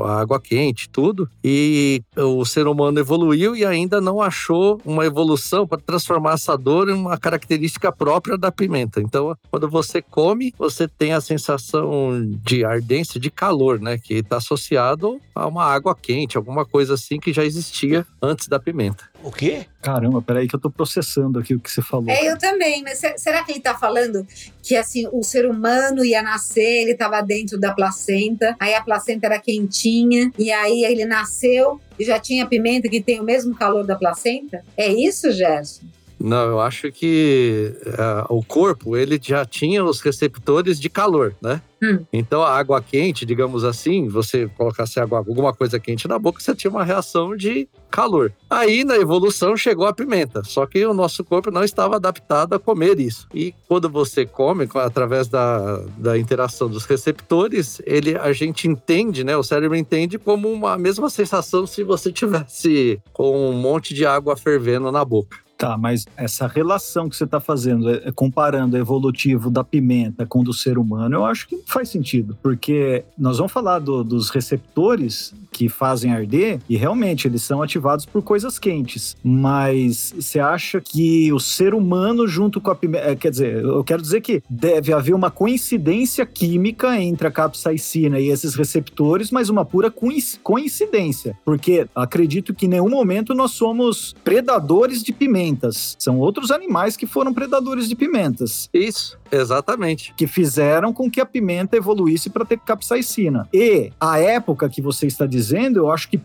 a 0.04 0.20
água 0.20 0.40
quente, 0.40 0.88
tudo. 0.88 1.28
E 1.42 2.02
o 2.16 2.44
ser 2.44 2.66
humano 2.66 2.98
evoluiu 2.98 3.54
e 3.56 3.64
ainda 3.64 4.00
não 4.00 4.20
achou 4.20 4.80
uma 4.84 5.04
evolução 5.04 5.66
para 5.66 5.80
transformar 5.80 6.34
essa 6.34 6.56
dor 6.56 6.88
em 6.88 6.94
uma 6.94 7.16
característica 7.18 7.92
própria 7.92 8.36
da 8.36 8.50
pimenta. 8.50 9.00
Então, 9.00 9.36
quando 9.50 9.68
você 9.68 10.02
come, 10.02 10.54
você 10.58 10.88
tem 10.88 11.12
a 11.12 11.20
sensação 11.20 12.28
de 12.44 12.64
ardência, 12.64 13.20
de 13.20 13.30
calor, 13.30 13.80
né? 13.80 13.98
Que 13.98 14.14
está 14.14 14.36
associado 14.36 15.20
a 15.34 15.46
uma 15.46 15.64
água 15.64 15.94
quente, 15.94 16.36
alguma 16.36 16.64
coisa 16.64 16.94
assim 16.94 17.18
que 17.18 17.32
já 17.32 17.44
existia 17.44 18.06
antes 18.20 18.48
da 18.48 18.58
pimenta. 18.58 19.04
O 19.22 19.32
quê? 19.32 19.66
Caramba, 19.80 20.20
peraí 20.20 20.46
que 20.46 20.54
eu 20.54 20.60
tô 20.60 20.70
processando 20.70 21.38
aqui 21.38 21.54
o 21.54 21.60
que 21.60 21.70
você 21.70 21.80
falou. 21.80 22.10
É, 22.10 22.23
eu 22.24 22.38
também, 22.38 22.82
mas 22.82 23.00
será 23.16 23.44
que 23.44 23.52
ele 23.52 23.60
tá 23.60 23.74
falando 23.74 24.26
que 24.62 24.76
assim, 24.76 25.08
o 25.12 25.22
ser 25.22 25.46
humano 25.46 26.04
ia 26.04 26.22
nascer, 26.22 26.82
ele 26.82 26.94
tava 26.94 27.20
dentro 27.20 27.58
da 27.58 27.72
placenta, 27.72 28.56
aí 28.58 28.74
a 28.74 28.82
placenta 28.82 29.26
era 29.26 29.38
quentinha, 29.38 30.30
e 30.38 30.50
aí 30.50 30.84
ele 30.84 31.04
nasceu 31.04 31.80
e 31.98 32.04
já 32.04 32.18
tinha 32.18 32.46
pimenta 32.46 32.88
que 32.88 33.00
tem 33.00 33.20
o 33.20 33.24
mesmo 33.24 33.54
calor 33.54 33.84
da 33.84 33.96
placenta? 33.96 34.64
É 34.76 34.88
isso, 34.88 35.30
Gerson? 35.30 35.84
Não, 36.18 36.46
eu 36.46 36.60
acho 36.60 36.90
que 36.92 37.74
ah, 37.98 38.26
o 38.28 38.42
corpo, 38.42 38.96
ele 38.96 39.18
já 39.22 39.44
tinha 39.44 39.84
os 39.84 40.00
receptores 40.00 40.80
de 40.80 40.88
calor, 40.88 41.34
né? 41.42 41.60
Hum. 41.82 42.04
Então 42.12 42.42
a 42.42 42.56
água 42.56 42.80
quente, 42.80 43.26
digamos 43.26 43.62
assim, 43.64 44.08
você 44.08 44.48
colocasse 44.56 44.98
água, 44.98 45.18
alguma 45.18 45.52
coisa 45.52 45.78
quente 45.78 46.08
na 46.08 46.18
boca, 46.18 46.40
você 46.40 46.54
tinha 46.54 46.70
uma 46.70 46.84
reação 46.84 47.36
de 47.36 47.68
calor. 47.90 48.32
Aí 48.48 48.84
na 48.84 48.96
evolução 48.96 49.56
chegou 49.56 49.86
a 49.86 49.92
pimenta, 49.92 50.42
só 50.44 50.64
que 50.66 50.84
o 50.86 50.94
nosso 50.94 51.22
corpo 51.22 51.50
não 51.50 51.62
estava 51.62 51.96
adaptado 51.96 52.54
a 52.54 52.58
comer 52.58 52.98
isso. 52.98 53.26
E 53.34 53.52
quando 53.68 53.88
você 53.90 54.24
come, 54.24 54.66
com- 54.66 54.78
através 54.78 55.28
da, 55.28 55.78
da 55.98 56.18
interação 56.18 56.68
dos 56.70 56.86
receptores, 56.86 57.82
ele 57.84 58.16
a 58.16 58.32
gente 58.32 58.66
entende, 58.66 59.22
né? 59.24 59.36
O 59.36 59.42
cérebro 59.42 59.76
entende 59.76 60.18
como 60.18 60.50
uma 60.50 60.78
mesma 60.78 61.10
sensação 61.10 61.66
se 61.66 61.82
você 61.82 62.10
tivesse 62.10 62.98
com 63.12 63.50
um 63.50 63.52
monte 63.52 63.92
de 63.92 64.06
água 64.06 64.36
fervendo 64.36 64.90
na 64.90 65.04
boca. 65.04 65.43
Tá, 65.64 65.78
mas 65.78 66.06
essa 66.16 66.46
relação 66.46 67.08
que 67.08 67.16
você 67.16 67.24
está 67.24 67.40
fazendo, 67.40 67.88
é- 67.90 68.02
é 68.06 68.12
comparando 68.12 68.76
o 68.76 68.78
evolutivo 68.80 69.50
da 69.50 69.64
pimenta 69.64 70.26
com 70.26 70.40
o 70.40 70.44
do 70.44 70.52
ser 70.52 70.78
humano, 70.78 71.14
eu 71.16 71.24
acho 71.24 71.48
que 71.48 71.58
faz 71.66 71.88
sentido. 71.88 72.36
Porque 72.42 73.04
nós 73.18 73.38
vamos 73.38 73.52
falar 73.52 73.78
do- 73.78 74.04
dos 74.04 74.28
receptores 74.30 75.32
que 75.50 75.68
fazem 75.68 76.12
arder, 76.12 76.58
e 76.68 76.76
realmente 76.76 77.28
eles 77.28 77.40
são 77.42 77.62
ativados 77.62 78.04
por 78.04 78.20
coisas 78.22 78.58
quentes. 78.58 79.16
Mas 79.22 80.12
você 80.18 80.40
acha 80.40 80.80
que 80.80 81.32
o 81.32 81.38
ser 81.38 81.74
humano, 81.74 82.26
junto 82.26 82.60
com 82.60 82.70
a 82.72 82.74
pimenta. 82.74 83.14
Quer 83.14 83.30
dizer, 83.30 83.62
eu 83.62 83.84
quero 83.84 84.02
dizer 84.02 84.20
que 84.20 84.42
deve 84.50 84.92
haver 84.92 85.14
uma 85.14 85.30
coincidência 85.30 86.26
química 86.26 87.00
entre 87.00 87.28
a 87.28 87.30
capsaicina 87.30 88.18
e 88.18 88.28
esses 88.30 88.54
receptores, 88.56 89.30
mas 89.30 89.48
uma 89.48 89.64
pura 89.64 89.90
coinc- 89.92 90.38
coincidência. 90.42 91.38
Porque 91.44 91.86
acredito 91.94 92.52
que 92.52 92.66
em 92.66 92.70
nenhum 92.70 92.90
momento 92.90 93.32
nós 93.32 93.52
somos 93.52 94.14
predadores 94.24 95.04
de 95.04 95.12
pimentas. 95.54 95.96
São 95.98 96.18
outros 96.18 96.50
animais 96.50 96.96
que 96.96 97.06
foram 97.06 97.32
predadores 97.32 97.88
de 97.88 97.94
pimentas. 97.94 98.68
Isso, 98.72 99.18
exatamente. 99.30 100.12
Que 100.16 100.26
fizeram 100.26 100.92
com 100.92 101.10
que 101.10 101.20
a 101.20 101.26
pimenta 101.26 101.76
evoluísse 101.76 102.28
para 102.28 102.44
ter 102.44 102.58
capsaicina. 102.58 103.48
E 103.52 103.92
a 104.00 104.18
época 104.18 104.68
que 104.68 104.82
você 104.82 105.06
está 105.06 105.26
dizendo, 105.26 105.78
eu 105.78 105.90
acho 105.90 106.08
que 106.08 106.20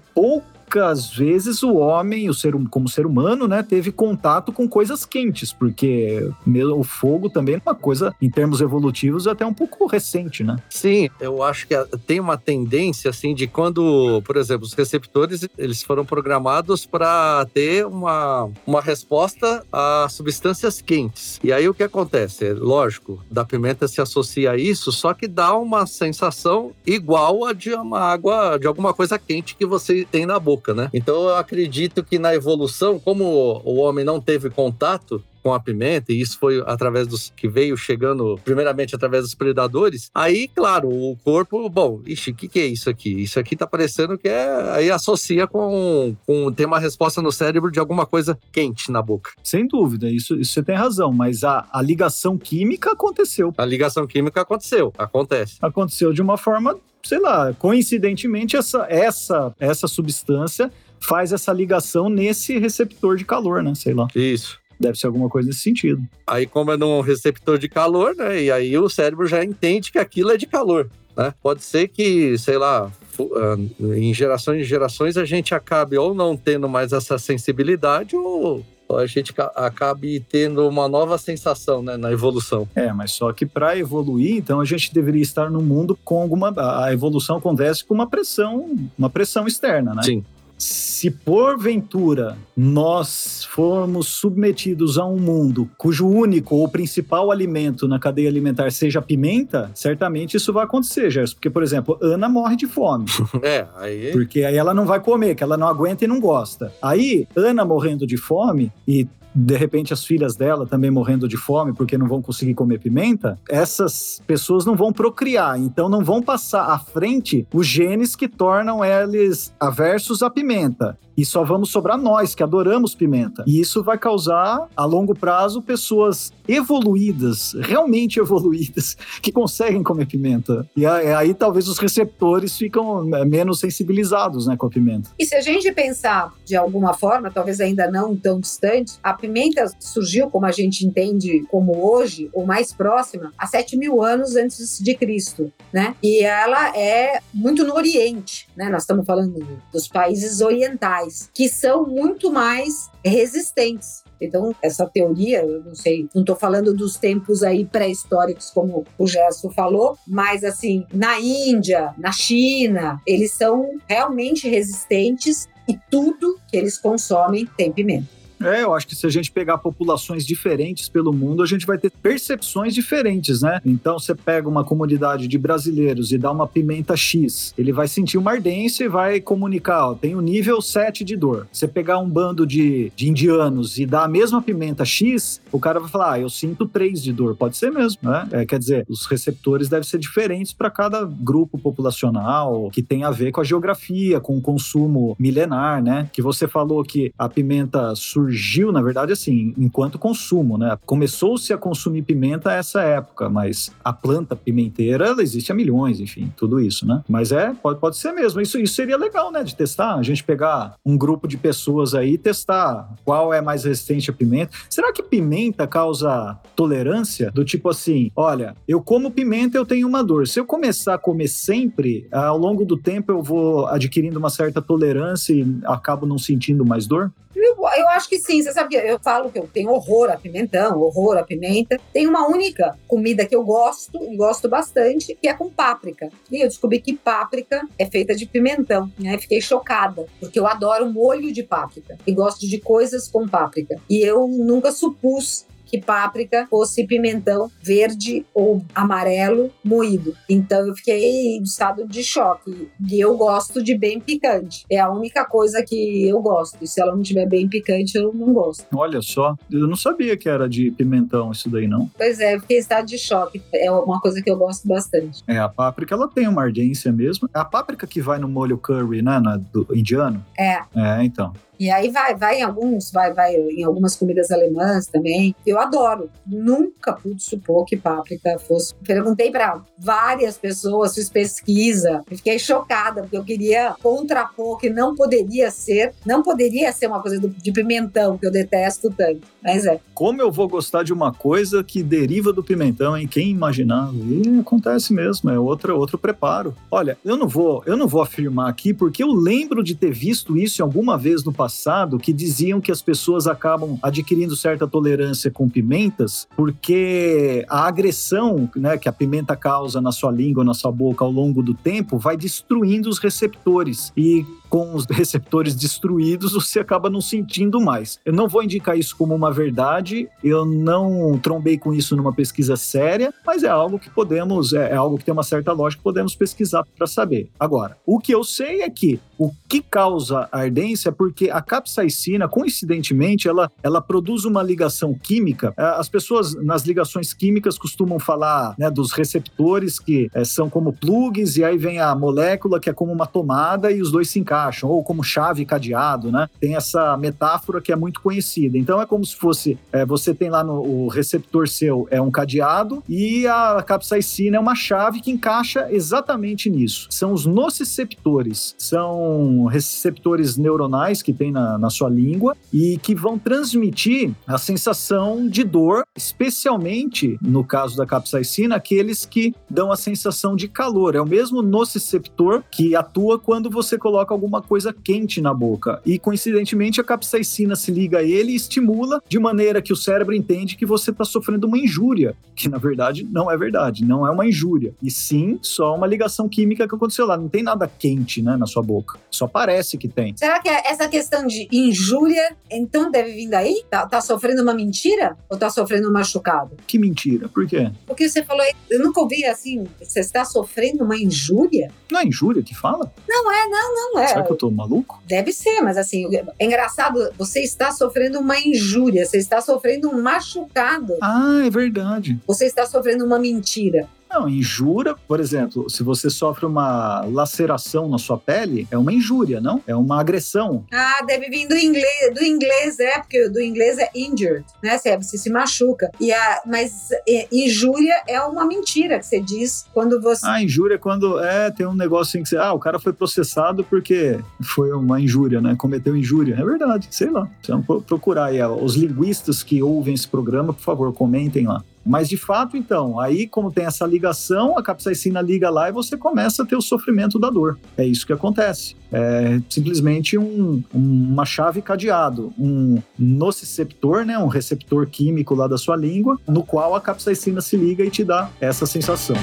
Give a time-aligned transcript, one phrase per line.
[0.69, 5.03] poucas vezes o homem, o ser, hum- como ser humano, né, teve contato com coisas
[5.03, 6.29] quentes, porque
[6.75, 10.57] o fogo também é uma coisa, em termos evolutivos, até um pouco recente, né?
[10.69, 15.47] Sim, eu acho que a- tem uma tendência assim de quando, por exemplo, os receptores
[15.57, 21.39] eles foram programados para ter uma, uma resposta a substâncias quentes.
[21.43, 22.53] E aí o que acontece?
[22.53, 27.73] Lógico, da pimenta se associa a isso, só que dá uma sensação igual a de
[27.73, 30.89] uma água, de alguma coisa quente que você tem na boca, né?
[30.93, 36.11] Então eu acredito que na evolução, como o homem não teve contato com a pimenta,
[36.11, 40.09] e isso foi através dos que veio chegando, primeiramente através dos predadores.
[40.13, 43.09] Aí, claro, o corpo, bom, ixi, o que, que é isso aqui?
[43.21, 44.71] Isso aqui tá parecendo que é.
[44.71, 46.51] Aí associa com, com.
[46.51, 49.31] Tem uma resposta no cérebro de alguma coisa quente na boca.
[49.43, 53.53] Sem dúvida, isso, isso você tem razão, mas a, a ligação química aconteceu.
[53.57, 55.57] A ligação química aconteceu, acontece.
[55.61, 62.57] Aconteceu de uma forma, sei lá, coincidentemente, essa, essa, essa substância faz essa ligação nesse
[62.57, 63.73] receptor de calor, né?
[63.75, 64.07] Sei lá.
[64.15, 64.59] Isso.
[64.79, 66.01] Deve ser alguma coisa nesse sentido.
[66.25, 68.41] Aí, como é num receptor de calor, né?
[68.43, 70.89] E aí o cérebro já entende que aquilo é de calor.
[71.17, 71.33] Né?
[71.43, 76.37] Pode ser que, sei lá, ah, em gerações e gerações a gente acabe ou não
[76.37, 78.63] tendo mais essa sensibilidade ou
[78.97, 82.67] a gente ca- acabe tendo uma nova sensação né, na evolução.
[82.73, 86.53] É, mas só que para evoluir, então a gente deveria estar no mundo com alguma.
[86.83, 90.01] A evolução acontece com uma pressão, uma pressão externa, né?
[90.03, 90.23] Sim.
[90.59, 98.27] Se porventura nós formos submetidos a um mundo cujo único ou principal alimento na cadeia
[98.27, 101.35] alimentar seja a pimenta, certamente isso vai acontecer, Gerson.
[101.35, 103.05] Porque, por exemplo, Ana morre de fome.
[103.41, 104.11] É, aí.
[104.11, 106.73] Porque aí ela não vai comer, que ela não aguenta e não gosta.
[106.81, 111.73] Aí, Ana morrendo de fome e de repente as filhas dela também morrendo de fome
[111.73, 116.65] porque não vão conseguir comer pimenta, essas pessoas não vão procriar, então não vão passar
[116.65, 120.97] à frente os genes que tornam eles aversos à pimenta.
[121.19, 123.43] E só vamos sobrar nós que adoramos pimenta.
[123.45, 130.65] E isso vai causar, a longo prazo, pessoas evoluídas, realmente evoluídas, que conseguem comer pimenta.
[130.77, 135.09] E aí, talvez os receptores ficam é, menos sensibilizados né, com a pimenta.
[135.19, 139.69] E se a gente pensar de alguma forma, talvez ainda não tão distante, a pimenta
[139.77, 144.79] surgiu, como a gente entende como hoje, ou mais próxima, há 7 mil anos antes
[144.79, 145.95] de Cristo, né?
[146.01, 148.69] E ela é muito no Oriente, né?
[148.69, 154.03] Nós estamos falando dos países orientais, que são muito mais resistentes.
[154.21, 159.07] Então, essa teoria, eu não sei, não estou falando dos tempos aí pré-históricos, como o
[159.07, 166.57] Gerson falou, mas assim, na Índia, na China, eles são realmente resistentes e tudo que
[166.57, 168.18] eles consomem tem pimenta.
[168.41, 171.77] É, eu acho que se a gente pegar populações diferentes pelo mundo, a gente vai
[171.77, 173.59] ter percepções diferentes, né?
[173.65, 178.17] Então, você pega uma comunidade de brasileiros e dá uma pimenta X, ele vai sentir
[178.17, 181.47] uma ardência e vai comunicar, ó, tem o nível 7 de dor.
[181.51, 185.79] Você pegar um bando de, de indianos e dar a mesma pimenta X, o cara
[185.79, 187.35] vai falar, ah, eu sinto 3 de dor.
[187.35, 188.27] Pode ser mesmo, né?
[188.31, 193.11] É, quer dizer, os receptores devem ser diferentes para cada grupo populacional, que tem a
[193.11, 196.09] ver com a geografia, com o consumo milenar, né?
[196.11, 198.28] Que você falou que a pimenta surgiu,
[198.71, 200.77] na verdade, assim, enquanto consumo, né?
[200.85, 206.59] Começou-se a consumir pimenta essa época, mas a planta pimenteira, existe há milhões, enfim, tudo
[206.59, 207.03] isso, né?
[207.07, 208.41] Mas é, pode, pode ser mesmo.
[208.41, 209.43] Isso, isso seria legal, né?
[209.43, 213.63] De testar, a gente pegar um grupo de pessoas aí e testar qual é mais
[213.63, 214.51] resistente a pimenta.
[214.69, 217.31] Será que pimenta causa tolerância?
[217.31, 220.27] Do tipo assim, olha, eu como pimenta, eu tenho uma dor.
[220.27, 224.61] Se eu começar a comer sempre, ao longo do tempo eu vou adquirindo uma certa
[224.61, 227.11] tolerância e acabo não sentindo mais dor?
[227.41, 230.81] Eu, acho que sim, você sabe que eu falo que eu tenho horror a pimentão,
[230.81, 231.79] horror a pimenta.
[231.93, 236.09] Tem uma única comida que eu gosto, e gosto bastante, que é com páprica.
[236.31, 239.17] E eu descobri que páprica é feita de pimentão, né?
[239.17, 243.75] Fiquei chocada, porque eu adoro molho de páprica e gosto de coisas com páprica.
[243.89, 250.15] E eu nunca supus que páprica fosse pimentão verde ou amarelo moído.
[250.27, 252.67] Então eu fiquei em estado de choque.
[252.89, 254.65] E eu gosto de bem picante.
[254.69, 256.57] É a única coisa que eu gosto.
[256.61, 258.65] E se ela não tiver bem picante, eu não gosto.
[258.75, 261.89] Olha só, eu não sabia que era de pimentão isso daí, não.
[261.97, 263.41] Pois é, eu fiquei em estado de choque.
[263.53, 265.23] É uma coisa que eu gosto bastante.
[265.27, 267.29] É, a páprica, ela tem uma ardência mesmo.
[267.35, 270.23] É a páprica que vai no molho curry, né, na- do indiano.
[270.37, 270.59] É.
[270.75, 271.33] É, então.
[271.59, 275.35] E aí vai, vai em alguns, vai, vai em algumas comidas alemãs também.
[275.45, 276.09] Eu adoro.
[276.25, 278.73] Nunca pude supor que páprica fosse.
[278.75, 285.51] Perguntei para várias pessoas, fiz pesquisa, fiquei chocada porque eu queria contrapor que não poderia
[285.51, 289.27] ser, não poderia ser uma coisa de pimentão que eu detesto tanto.
[289.43, 289.79] Mas é.
[289.93, 293.07] Como eu vou gostar de uma coisa que deriva do pimentão, hein?
[293.07, 293.93] Quem imaginava?
[293.95, 296.55] E acontece mesmo, é outra, outro preparo.
[296.69, 300.37] Olha, eu não vou, eu não vou afirmar aqui porque eu lembro de ter visto
[300.37, 305.49] isso alguma vez no passado que diziam que as pessoas acabam adquirindo certa tolerância com
[305.49, 311.03] pimentas porque a agressão, né, que a pimenta causa na sua língua, na sua boca
[311.03, 316.89] ao longo do tempo vai destruindo os receptores e com os receptores destruídos, você acaba
[316.89, 317.99] não sentindo mais.
[318.03, 322.55] Eu não vou indicar isso como uma verdade, eu não trombei com isso numa pesquisa
[322.55, 326.15] séria, mas é algo que podemos, é, é algo que tem uma certa lógica, podemos
[326.15, 327.29] pesquisar para saber.
[327.39, 331.41] Agora, o que eu sei é que o que causa a ardência é porque a
[331.41, 335.53] capsaicina, coincidentemente, ela, ela produz uma ligação química.
[335.57, 340.71] É, As pessoas nas ligações químicas costumam falar né, dos receptores que é, são como
[340.71, 344.19] plugs, e aí vem a molécula que é como uma tomada e os dois se
[344.19, 346.29] encaixam, ou como chave cadeado, né?
[346.39, 348.57] Tem essa metáfora que é muito conhecida.
[348.57, 352.11] Então é como se fosse, é, você tem lá no o receptor seu é um
[352.11, 356.87] cadeado e a capsaicina é uma chave que encaixa exatamente nisso.
[356.89, 363.17] São os nociceptores, são receptores neuronais que tem na, na sua língua e que vão
[363.17, 370.35] transmitir a sensação de dor, especialmente no caso da capsaicina, aqueles que dão a sensação
[370.35, 370.95] de calor.
[370.95, 375.81] É o mesmo nociceptor que atua quando você coloca alguma coisa quente na boca.
[375.83, 380.13] E coincidentemente a capsaicina se liga a ele e estimula de maneira que o cérebro
[380.13, 384.11] entende que você está sofrendo uma injúria, que na verdade não é verdade, não é
[384.11, 384.73] uma injúria.
[384.81, 387.17] E sim, só uma ligação química que aconteceu lá.
[387.17, 388.99] Não tem nada quente, né, na sua boca.
[389.09, 390.15] Só parece que tem.
[390.15, 393.63] Será que essa questão de injúria, então deve vir daí?
[393.69, 396.55] Tá, tá sofrendo uma mentira ou tá sofrendo um machucado?
[396.67, 397.27] Que mentira.
[397.27, 397.71] Por quê?
[397.87, 401.71] Porque você falou, eu nunca ouvi assim, você está sofrendo uma injúria?
[401.91, 402.91] Não é injúria que fala?
[403.07, 404.18] Não é, não, não é.
[404.19, 405.01] Será que eu tô maluco?
[405.05, 410.01] Deve ser, mas assim, é engraçado, você está sofrendo uma injúria, você está sofrendo um
[410.01, 412.19] machucado, Ah, é verdade.
[412.27, 413.87] você está sofrendo uma mentira.
[414.09, 419.39] Não, injúria, por exemplo, se você sofre uma laceração na sua pele, é uma injúria,
[419.39, 419.61] não?
[419.67, 420.65] É uma agressão.
[420.73, 424.77] Ah, deve vir do inglês, do inglês é, porque do inglês é injured, né?
[424.77, 425.91] Você, você se machuca.
[425.99, 430.25] E a, mas é, injúria é uma mentira que você diz quando você.
[430.25, 432.93] Ah, injúria é quando é, tem um negócio em que você, ah, o cara foi
[432.93, 435.55] processado porque foi uma injúria, né?
[435.57, 436.35] Cometeu injúria.
[436.39, 437.27] É verdade, sei lá.
[437.41, 441.63] Então, pro- procurar aí, ó, os linguistas que ouvem esse programa, por favor, comentem lá.
[441.85, 445.97] Mas de fato, então, aí como tem essa ligação, a capsaicina liga lá e você
[445.97, 447.57] começa a ter o sofrimento da dor.
[447.77, 448.75] É isso que acontece.
[448.91, 455.57] É simplesmente um- um- uma chave cadeado, um nociceptor, né, um receptor químico lá da
[455.57, 459.15] sua língua, no qual a capsaicina se liga e te dá essa sensação.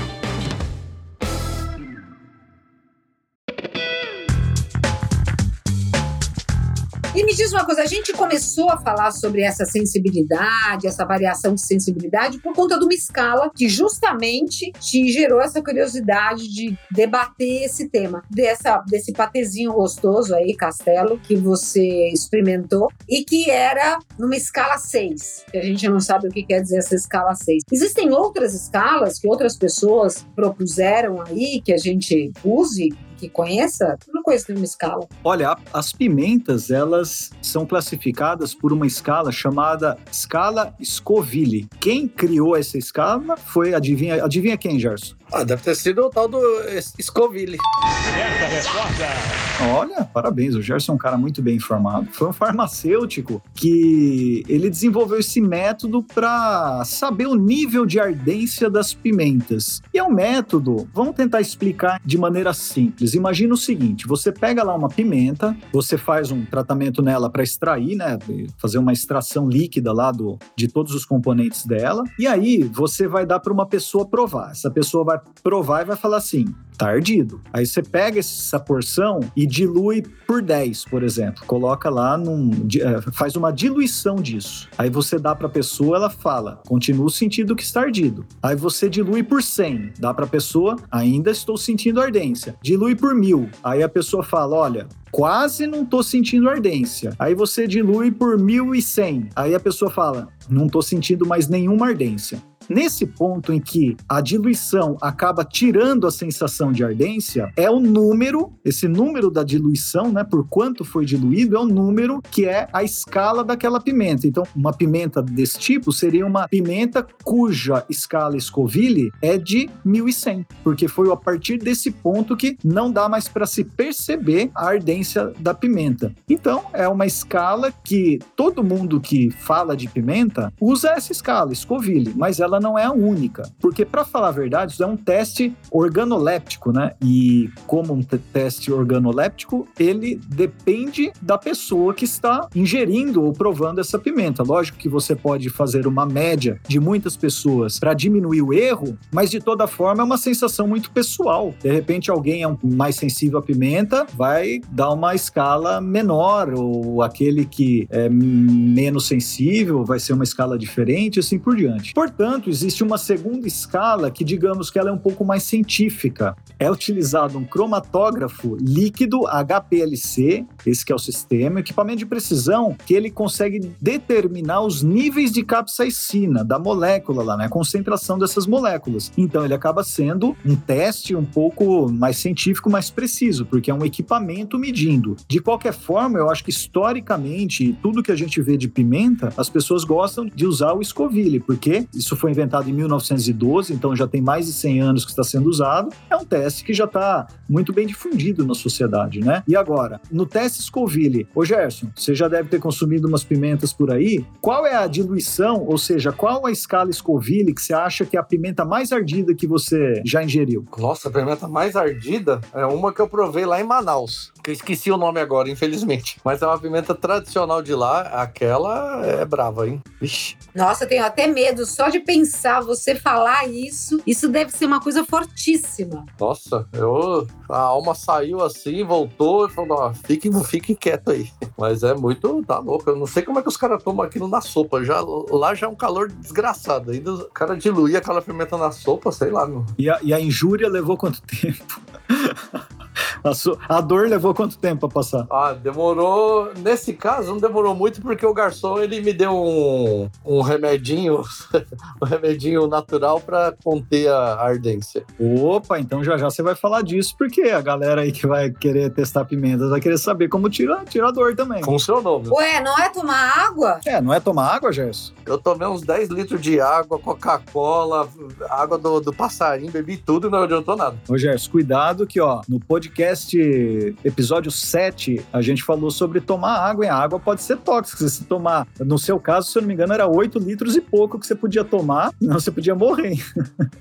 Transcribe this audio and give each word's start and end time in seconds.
Diz 7.46 7.52
uma 7.52 7.64
coisa, 7.64 7.82
a 7.82 7.86
gente 7.86 8.12
começou 8.12 8.68
a 8.70 8.76
falar 8.76 9.12
sobre 9.12 9.42
essa 9.42 9.64
sensibilidade, 9.64 10.88
essa 10.88 11.04
variação 11.04 11.54
de 11.54 11.60
sensibilidade 11.60 12.40
por 12.40 12.52
conta 12.52 12.76
de 12.76 12.84
uma 12.84 12.92
escala 12.92 13.52
que 13.54 13.68
justamente 13.68 14.72
te 14.80 15.06
gerou 15.12 15.40
essa 15.40 15.62
curiosidade 15.62 16.48
de 16.48 16.76
debater 16.90 17.62
esse 17.62 17.88
tema, 17.88 18.24
dessa, 18.28 18.78
desse 18.88 19.12
patezinho 19.12 19.72
gostoso 19.72 20.34
aí, 20.34 20.56
Castelo, 20.56 21.20
que 21.20 21.36
você 21.36 22.08
experimentou 22.08 22.90
e 23.08 23.24
que 23.24 23.48
era 23.48 23.96
numa 24.18 24.34
escala 24.34 24.76
6, 24.76 25.44
que 25.48 25.58
a 25.58 25.62
gente 25.62 25.88
não 25.88 26.00
sabe 26.00 26.26
o 26.26 26.32
que 26.32 26.42
quer 26.42 26.60
dizer 26.60 26.78
essa 26.78 26.96
escala 26.96 27.32
6. 27.36 27.62
Existem 27.70 28.12
outras 28.12 28.54
escalas 28.54 29.20
que 29.20 29.28
outras 29.28 29.56
pessoas 29.56 30.26
propuseram 30.34 31.22
aí 31.22 31.62
que 31.64 31.72
a 31.72 31.78
gente 31.78 32.32
use, 32.44 32.88
que 33.16 33.28
conheça? 33.28 33.96
Eu 34.06 34.14
não 34.14 34.22
conheço 34.22 34.46
nenhuma 34.48 34.64
escala. 34.64 35.06
Olha, 35.24 35.56
as 35.72 35.92
pimentas, 35.92 36.70
elas 36.70 37.30
são 37.42 37.66
classificadas 37.66 38.54
por 38.54 38.72
uma 38.72 38.86
escala 38.86 39.32
chamada 39.32 39.96
escala 40.10 40.74
Scoville. 40.82 41.68
Quem 41.80 42.06
criou 42.06 42.56
essa 42.56 42.78
escala 42.78 43.36
foi, 43.36 43.74
adivinha, 43.74 44.24
adivinha 44.24 44.56
quem, 44.56 44.78
Gerson? 44.78 45.16
Ah, 45.32 45.42
deve 45.42 45.62
ter 45.62 45.74
sido 45.74 46.02
o 46.02 46.10
tal 46.10 46.28
do 46.28 46.40
Scoville. 47.02 47.58
Olha, 49.74 50.04
parabéns, 50.04 50.54
o 50.54 50.62
Gerson 50.62 50.92
é 50.92 50.94
um 50.94 50.98
cara 50.98 51.16
muito 51.16 51.42
bem 51.42 51.56
informado. 51.56 52.08
Foi 52.12 52.28
um 52.28 52.32
farmacêutico 52.32 53.42
que 53.54 54.44
ele 54.48 54.70
desenvolveu 54.70 55.18
esse 55.18 55.40
método 55.40 56.02
para 56.02 56.84
saber 56.84 57.26
o 57.26 57.34
nível 57.34 57.84
de 57.84 57.98
ardência 57.98 58.70
das 58.70 58.94
pimentas. 58.94 59.80
E 59.92 59.98
é 59.98 60.04
um 60.04 60.12
método, 60.12 60.88
vamos 60.92 61.16
tentar 61.16 61.40
explicar 61.40 62.00
de 62.04 62.18
maneira 62.18 62.52
simples. 62.52 63.14
Imagina 63.14 63.54
o 63.54 63.56
seguinte, 63.56 64.06
você 64.06 64.30
pega 64.30 64.62
lá 64.62 64.74
uma 64.74 64.88
pimenta, 64.88 65.56
você 65.72 65.96
faz 65.96 66.30
um 66.30 66.44
tratamento 66.44 67.02
nela 67.02 67.30
para 67.30 67.42
extrair, 67.42 67.96
né, 67.96 68.18
fazer 68.58 68.78
uma 68.78 68.92
extração 68.92 69.48
líquida 69.48 69.92
lá 69.92 70.12
do, 70.12 70.38
de 70.54 70.68
todos 70.68 70.94
os 70.94 71.04
componentes 71.04 71.64
dela, 71.64 72.04
e 72.18 72.26
aí 72.26 72.62
você 72.62 73.08
vai 73.08 73.26
dar 73.26 73.40
para 73.40 73.52
uma 73.52 73.66
pessoa 73.66 74.06
provar. 74.06 74.50
Essa 74.50 74.70
pessoa 74.70 75.04
vai 75.04 75.15
provar 75.42 75.82
e 75.82 75.84
vai 75.84 75.96
falar 75.96 76.18
assim: 76.18 76.46
tá 76.76 76.88
ardido. 76.88 77.40
Aí 77.52 77.66
você 77.66 77.82
pega 77.82 78.18
essa 78.18 78.58
porção 78.60 79.20
e 79.34 79.46
dilui 79.46 80.02
por 80.26 80.42
10, 80.42 80.84
por 80.86 81.02
exemplo. 81.02 81.44
Coloca 81.46 81.88
lá 81.88 82.16
num. 82.16 82.50
eh, 82.78 83.00
faz 83.12 83.36
uma 83.36 83.52
diluição 83.52 84.16
disso. 84.16 84.68
Aí 84.76 84.90
você 84.90 85.18
dá 85.18 85.34
pra 85.34 85.48
pessoa, 85.48 85.96
ela 85.96 86.10
fala: 86.10 86.60
continuo 86.66 87.10
sentindo 87.10 87.56
que 87.56 87.62
está 87.62 87.82
ardido. 87.82 88.24
Aí 88.42 88.56
você 88.56 88.88
dilui 88.88 89.22
por 89.22 89.42
100, 89.42 89.94
dá 89.98 90.12
pra 90.12 90.26
pessoa, 90.26 90.76
ainda 90.90 91.30
estou 91.30 91.56
sentindo 91.56 92.00
ardência. 92.00 92.56
Dilui 92.62 92.94
por 92.94 93.14
mil. 93.14 93.48
Aí 93.62 93.82
a 93.82 93.88
pessoa 93.88 94.22
fala: 94.22 94.56
olha. 94.56 94.86
Quase 95.12 95.66
não 95.66 95.82
tô 95.82 96.02
sentindo 96.02 96.46
ardência. 96.50 97.14
Aí 97.18 97.34
você 97.34 97.66
dilui 97.66 98.10
por 98.10 98.38
1100. 98.38 99.30
Aí 99.34 99.54
a 99.54 99.60
pessoa 99.60 99.90
fala: 99.90 100.28
não 100.46 100.68
tô 100.68 100.82
sentindo 100.82 101.24
mais 101.24 101.48
nenhuma 101.48 101.86
ardência. 101.86 102.42
Nesse 102.68 103.06
ponto 103.06 103.52
em 103.52 103.60
que 103.60 103.96
a 104.08 104.20
diluição 104.20 104.96
acaba 105.00 105.44
tirando 105.44 106.06
a 106.06 106.10
sensação 106.10 106.72
de 106.72 106.84
ardência, 106.84 107.52
é 107.56 107.70
o 107.70 107.78
número, 107.78 108.52
esse 108.64 108.88
número 108.88 109.30
da 109.30 109.42
diluição, 109.42 110.10
né, 110.12 110.24
por 110.24 110.46
quanto 110.48 110.84
foi 110.84 111.04
diluído, 111.04 111.56
é 111.56 111.60
o 111.60 111.66
número 111.66 112.20
que 112.30 112.44
é 112.44 112.68
a 112.72 112.82
escala 112.82 113.44
daquela 113.44 113.80
pimenta. 113.80 114.26
Então, 114.26 114.42
uma 114.54 114.72
pimenta 114.72 115.22
desse 115.22 115.58
tipo 115.58 115.92
seria 115.92 116.26
uma 116.26 116.48
pimenta 116.48 117.06
cuja 117.24 117.84
escala 117.88 118.38
Scoville 118.38 119.10
é 119.22 119.38
de 119.38 119.68
1100, 119.84 120.46
porque 120.64 120.88
foi 120.88 121.10
a 121.12 121.16
partir 121.16 121.58
desse 121.58 121.90
ponto 121.90 122.36
que 122.36 122.56
não 122.64 122.90
dá 122.90 123.08
mais 123.08 123.28
para 123.28 123.46
se 123.46 123.64
perceber 123.64 124.50
a 124.54 124.66
ardência 124.66 125.32
da 125.38 125.54
pimenta. 125.54 126.12
Então, 126.28 126.64
é 126.72 126.88
uma 126.88 127.06
escala 127.06 127.72
que 127.84 128.18
todo 128.34 128.64
mundo 128.64 129.00
que 129.00 129.30
fala 129.30 129.76
de 129.76 129.88
pimenta 129.88 130.52
usa 130.60 130.90
essa 130.90 131.12
escala, 131.12 131.54
Scoville, 131.54 132.12
mas 132.16 132.40
ela 132.40 132.55
não 132.60 132.78
é 132.78 132.84
a 132.84 132.92
única. 132.92 133.42
Porque, 133.60 133.84
para 133.84 134.04
falar 134.04 134.28
a 134.28 134.32
verdade, 134.32 134.72
isso 134.72 134.82
é 134.82 134.86
um 134.86 134.96
teste 134.96 135.54
organoléptico, 135.70 136.72
né? 136.72 136.92
E 137.02 137.50
como 137.66 137.94
um 137.94 138.02
te- 138.02 138.18
teste 138.18 138.72
organoléptico, 138.72 139.66
ele 139.78 140.20
depende 140.28 141.12
da 141.20 141.38
pessoa 141.38 141.94
que 141.94 142.04
está 142.04 142.48
ingerindo 142.54 143.22
ou 143.22 143.32
provando 143.32 143.80
essa 143.80 143.98
pimenta. 143.98 144.42
Lógico 144.42 144.78
que 144.78 144.88
você 144.88 145.14
pode 145.14 145.48
fazer 145.50 145.86
uma 145.86 146.04
média 146.06 146.60
de 146.68 146.78
muitas 146.78 147.16
pessoas 147.16 147.78
para 147.78 147.94
diminuir 147.94 148.42
o 148.42 148.52
erro, 148.52 148.96
mas 149.12 149.30
de 149.30 149.40
toda 149.40 149.66
forma 149.66 150.02
é 150.02 150.04
uma 150.04 150.18
sensação 150.18 150.66
muito 150.68 150.90
pessoal. 150.90 151.54
De 151.62 151.70
repente, 151.70 152.10
alguém 152.10 152.44
é 152.44 152.56
mais 152.62 152.96
sensível 152.96 153.38
à 153.38 153.42
pimenta, 153.42 154.06
vai 154.14 154.60
dar 154.70 154.90
uma 154.92 155.14
escala 155.14 155.80
menor, 155.80 156.52
ou 156.54 157.02
aquele 157.02 157.44
que 157.44 157.86
é 157.90 158.08
menos 158.08 159.06
sensível 159.06 159.84
vai 159.84 159.98
ser 159.98 160.12
uma 160.12 160.24
escala 160.24 160.58
diferente, 160.58 161.18
assim 161.18 161.38
por 161.38 161.56
diante. 161.56 161.92
Portanto, 161.94 162.45
existe 162.50 162.82
uma 162.82 162.98
segunda 162.98 163.46
escala 163.46 164.10
que, 164.10 164.24
digamos 164.24 164.70
que 164.70 164.78
ela 164.78 164.90
é 164.90 164.92
um 164.92 164.98
pouco 164.98 165.24
mais 165.24 165.42
científica. 165.42 166.36
É 166.58 166.70
utilizado 166.70 167.38
um 167.38 167.44
cromatógrafo 167.44 168.56
líquido 168.60 169.22
HPLC, 169.26 170.46
esse 170.64 170.84
que 170.84 170.92
é 170.92 170.94
o 170.94 170.98
sistema, 170.98 171.60
equipamento 171.60 171.98
de 171.98 172.06
precisão, 172.06 172.76
que 172.86 172.94
ele 172.94 173.10
consegue 173.10 173.72
determinar 173.80 174.62
os 174.62 174.82
níveis 174.82 175.32
de 175.32 175.42
capsaicina 175.42 176.44
da 176.44 176.58
molécula 176.58 177.22
lá, 177.22 177.36
né? 177.36 177.46
A 177.46 177.48
concentração 177.48 178.18
dessas 178.18 178.46
moléculas. 178.46 179.12
Então 179.16 179.44
ele 179.44 179.54
acaba 179.54 179.84
sendo 179.84 180.36
um 180.44 180.56
teste 180.56 181.14
um 181.14 181.24
pouco 181.24 181.90
mais 181.90 182.16
científico, 182.16 182.70
mais 182.70 182.90
preciso, 182.90 183.44
porque 183.46 183.70
é 183.70 183.74
um 183.74 183.84
equipamento 183.84 184.58
medindo. 184.58 185.16
De 185.28 185.40
qualquer 185.40 185.72
forma, 185.72 186.18
eu 186.18 186.30
acho 186.30 186.44
que 186.44 186.50
historicamente, 186.50 187.76
tudo 187.82 188.02
que 188.02 188.12
a 188.12 188.16
gente 188.16 188.40
vê 188.40 188.56
de 188.56 188.68
pimenta, 188.68 189.32
as 189.36 189.48
pessoas 189.48 189.84
gostam 189.84 190.26
de 190.26 190.46
usar 190.46 190.72
o 190.72 190.82
Scoville, 190.82 191.40
porque 191.40 191.86
isso 191.94 192.16
foi 192.16 192.32
inventado 192.36 192.68
em 192.68 192.72
1912, 192.72 193.72
então 193.72 193.96
já 193.96 194.06
tem 194.06 194.20
mais 194.20 194.46
de 194.46 194.52
100 194.52 194.80
anos 194.80 195.04
que 195.04 195.10
está 195.10 195.24
sendo 195.24 195.48
usado. 195.48 195.90
É 196.10 196.16
um 196.16 196.24
teste 196.24 196.62
que 196.62 196.74
já 196.74 196.84
está 196.84 197.26
muito 197.48 197.72
bem 197.72 197.86
difundido 197.86 198.44
na 198.44 198.54
sociedade, 198.54 199.20
né? 199.20 199.42
E 199.48 199.56
agora, 199.56 200.00
no 200.10 200.26
teste 200.26 200.62
Scoville, 200.62 201.26
ô 201.34 201.44
Gerson, 201.44 201.88
você 201.94 202.14
já 202.14 202.28
deve 202.28 202.48
ter 202.48 202.60
consumido 202.60 203.08
umas 203.08 203.24
pimentas 203.24 203.72
por 203.72 203.90
aí. 203.90 204.24
Qual 204.40 204.66
é 204.66 204.76
a 204.76 204.86
diluição, 204.86 205.64
ou 205.66 205.78
seja, 205.78 206.12
qual 206.12 206.46
a 206.46 206.50
escala 206.50 206.92
Scoville 206.92 207.54
que 207.54 207.62
você 207.62 207.72
acha 207.72 208.04
que 208.04 208.16
é 208.16 208.20
a 208.20 208.22
pimenta 208.22 208.64
mais 208.64 208.92
ardida 208.92 209.34
que 209.34 209.46
você 209.46 210.02
já 210.04 210.22
ingeriu? 210.22 210.64
Nossa, 210.78 211.08
a 211.08 211.12
pimenta 211.12 211.48
mais 211.48 211.74
ardida 211.76 212.40
é 212.52 212.66
uma 212.66 212.92
que 212.92 213.00
eu 213.00 213.08
provei 213.08 213.46
lá 213.46 213.60
em 213.60 213.64
Manaus. 213.64 214.32
Que 214.42 214.50
eu 214.50 214.54
esqueci 214.54 214.90
o 214.90 214.96
nome 214.96 215.20
agora, 215.20 215.48
infelizmente. 215.48 216.18
Mas 216.24 216.42
é 216.42 216.46
uma 216.46 216.58
pimenta 216.58 216.94
tradicional 216.94 217.62
de 217.62 217.74
lá. 217.74 218.02
Aquela 218.02 219.04
é 219.04 219.24
brava, 219.24 219.68
hein? 219.68 219.82
Vixe. 220.00 220.36
Nossa, 220.54 220.84
eu 220.84 220.88
tenho 220.88 221.04
até 221.04 221.26
medo 221.26 221.64
só 221.64 221.88
de 221.88 222.00
pensar 222.00 222.25
você 222.60 222.94
falar 222.94 223.48
isso. 223.48 224.00
Isso 224.06 224.28
deve 224.28 224.50
ser 224.52 224.66
uma 224.66 224.80
coisa 224.80 225.04
fortíssima. 225.04 226.04
Nossa, 226.18 226.66
eu. 226.72 227.26
A 227.48 227.58
alma 227.58 227.94
saiu 227.94 228.42
assim, 228.42 228.84
voltou 228.84 229.46
e 229.46 229.50
falou: 229.50 229.78
ó, 229.78 229.92
fique, 229.92 230.30
fique 230.44 230.74
quieto 230.74 231.10
aí. 231.10 231.30
Mas 231.56 231.82
é 231.82 231.94
muito. 231.94 232.42
Tá 232.44 232.58
louco. 232.58 232.88
Eu 232.88 232.96
não 232.96 233.06
sei 233.06 233.22
como 233.22 233.38
é 233.38 233.42
que 233.42 233.48
os 233.48 233.56
caras 233.56 233.82
tomam 233.82 234.04
aquilo 234.04 234.28
na 234.28 234.40
sopa. 234.40 234.82
Já, 234.84 235.00
lá 235.00 235.54
já 235.54 235.66
é 235.66 235.70
um 235.70 235.76
calor 235.76 236.08
desgraçado. 236.08 236.90
Ainda 236.90 237.14
o 237.14 237.30
cara 237.30 237.56
diluía 237.56 237.98
aquela 237.98 238.22
pimenta 238.22 238.56
na 238.56 238.70
sopa, 238.70 239.10
sei 239.12 239.30
lá, 239.30 239.46
meu. 239.46 239.64
E 239.78 239.88
a, 239.88 239.98
e 240.02 240.12
a 240.12 240.20
injúria 240.20 240.68
levou 240.68 240.96
quanto 240.96 241.20
tempo? 241.22 241.80
A, 243.26 243.34
su- 243.34 243.58
a 243.68 243.80
dor 243.80 244.08
levou 244.08 244.32
quanto 244.34 244.56
tempo 244.58 244.80
pra 244.88 244.94
passar? 245.02 245.26
Ah, 245.30 245.52
demorou. 245.52 246.50
Nesse 246.58 246.92
caso, 246.92 247.32
não 247.32 247.38
demorou 247.38 247.74
muito, 247.74 248.00
porque 248.00 248.24
o 248.24 248.32
garçom 248.34 248.78
ele 248.78 249.00
me 249.00 249.12
deu 249.12 249.32
um, 249.34 250.08
um 250.24 250.40
remedinho, 250.42 251.22
um 252.00 252.04
remedinho 252.06 252.66
natural 252.66 253.20
pra 253.20 253.52
conter 253.64 254.08
a 254.08 254.34
ardência. 254.40 255.04
Opa, 255.18 255.78
então 255.80 256.04
já 256.04 256.16
já 256.16 256.30
você 256.30 256.42
vai 256.42 256.54
falar 256.54 256.82
disso, 256.82 257.14
porque 257.18 257.42
a 257.42 257.60
galera 257.60 258.02
aí 258.02 258.12
que 258.12 258.26
vai 258.26 258.50
querer 258.50 258.90
testar 258.90 259.24
pimentas 259.24 259.70
vai 259.70 259.80
querer 259.80 259.98
saber 259.98 260.28
como 260.28 260.48
tira, 260.48 260.84
tira 260.88 261.08
a 261.08 261.10
dor 261.12 261.34
também. 261.34 261.62
Funcionou, 261.64 262.20
meu. 262.22 262.32
Ué, 262.34 262.60
não 262.60 262.78
é 262.78 262.88
tomar 262.88 263.46
água? 263.46 263.80
É, 263.84 264.00
não 264.00 264.12
é 264.14 264.20
tomar 264.20 264.54
água, 264.54 264.72
Gerson? 264.72 265.12
Eu 265.24 265.38
tomei 265.38 265.66
uns 265.66 265.82
10 265.82 266.08
litros 266.10 266.40
de 266.40 266.60
água, 266.60 266.98
Coca-Cola, 266.98 268.08
água 268.50 268.78
do, 268.78 269.00
do 269.00 269.12
passarinho, 269.12 269.72
bebi 269.72 269.96
tudo 269.96 270.28
e 270.28 270.30
não 270.30 270.42
adiantou 270.42 270.76
nada. 270.76 270.96
Ô, 271.08 271.16
Gerson, 271.18 271.50
cuidado 271.50 272.06
que, 272.06 272.20
ó, 272.20 272.40
no 272.48 272.60
podcast 272.60 273.15
episódio 274.04 274.50
7, 274.50 275.24
a 275.32 275.40
gente 275.42 275.62
falou 275.62 275.90
sobre 275.90 276.20
tomar 276.20 276.58
água, 276.58 276.84
e 276.84 276.88
a 276.88 276.94
água 276.94 277.18
pode 277.18 277.42
ser 277.42 277.56
tóxica. 277.58 278.06
Se 278.08 278.24
tomar, 278.24 278.66
no 278.80 278.98
seu 278.98 279.18
caso, 279.18 279.50
se 279.50 279.58
eu 279.58 279.62
não 279.62 279.68
me 279.68 279.74
engano, 279.74 279.92
era 279.92 280.06
8 280.06 280.38
litros 280.38 280.76
e 280.76 280.80
pouco 280.80 281.18
que 281.18 281.26
você 281.26 281.34
podia 281.34 281.64
tomar, 281.64 282.12
senão 282.20 282.38
você 282.38 282.50
podia 282.50 282.74
morrer. 282.74 283.16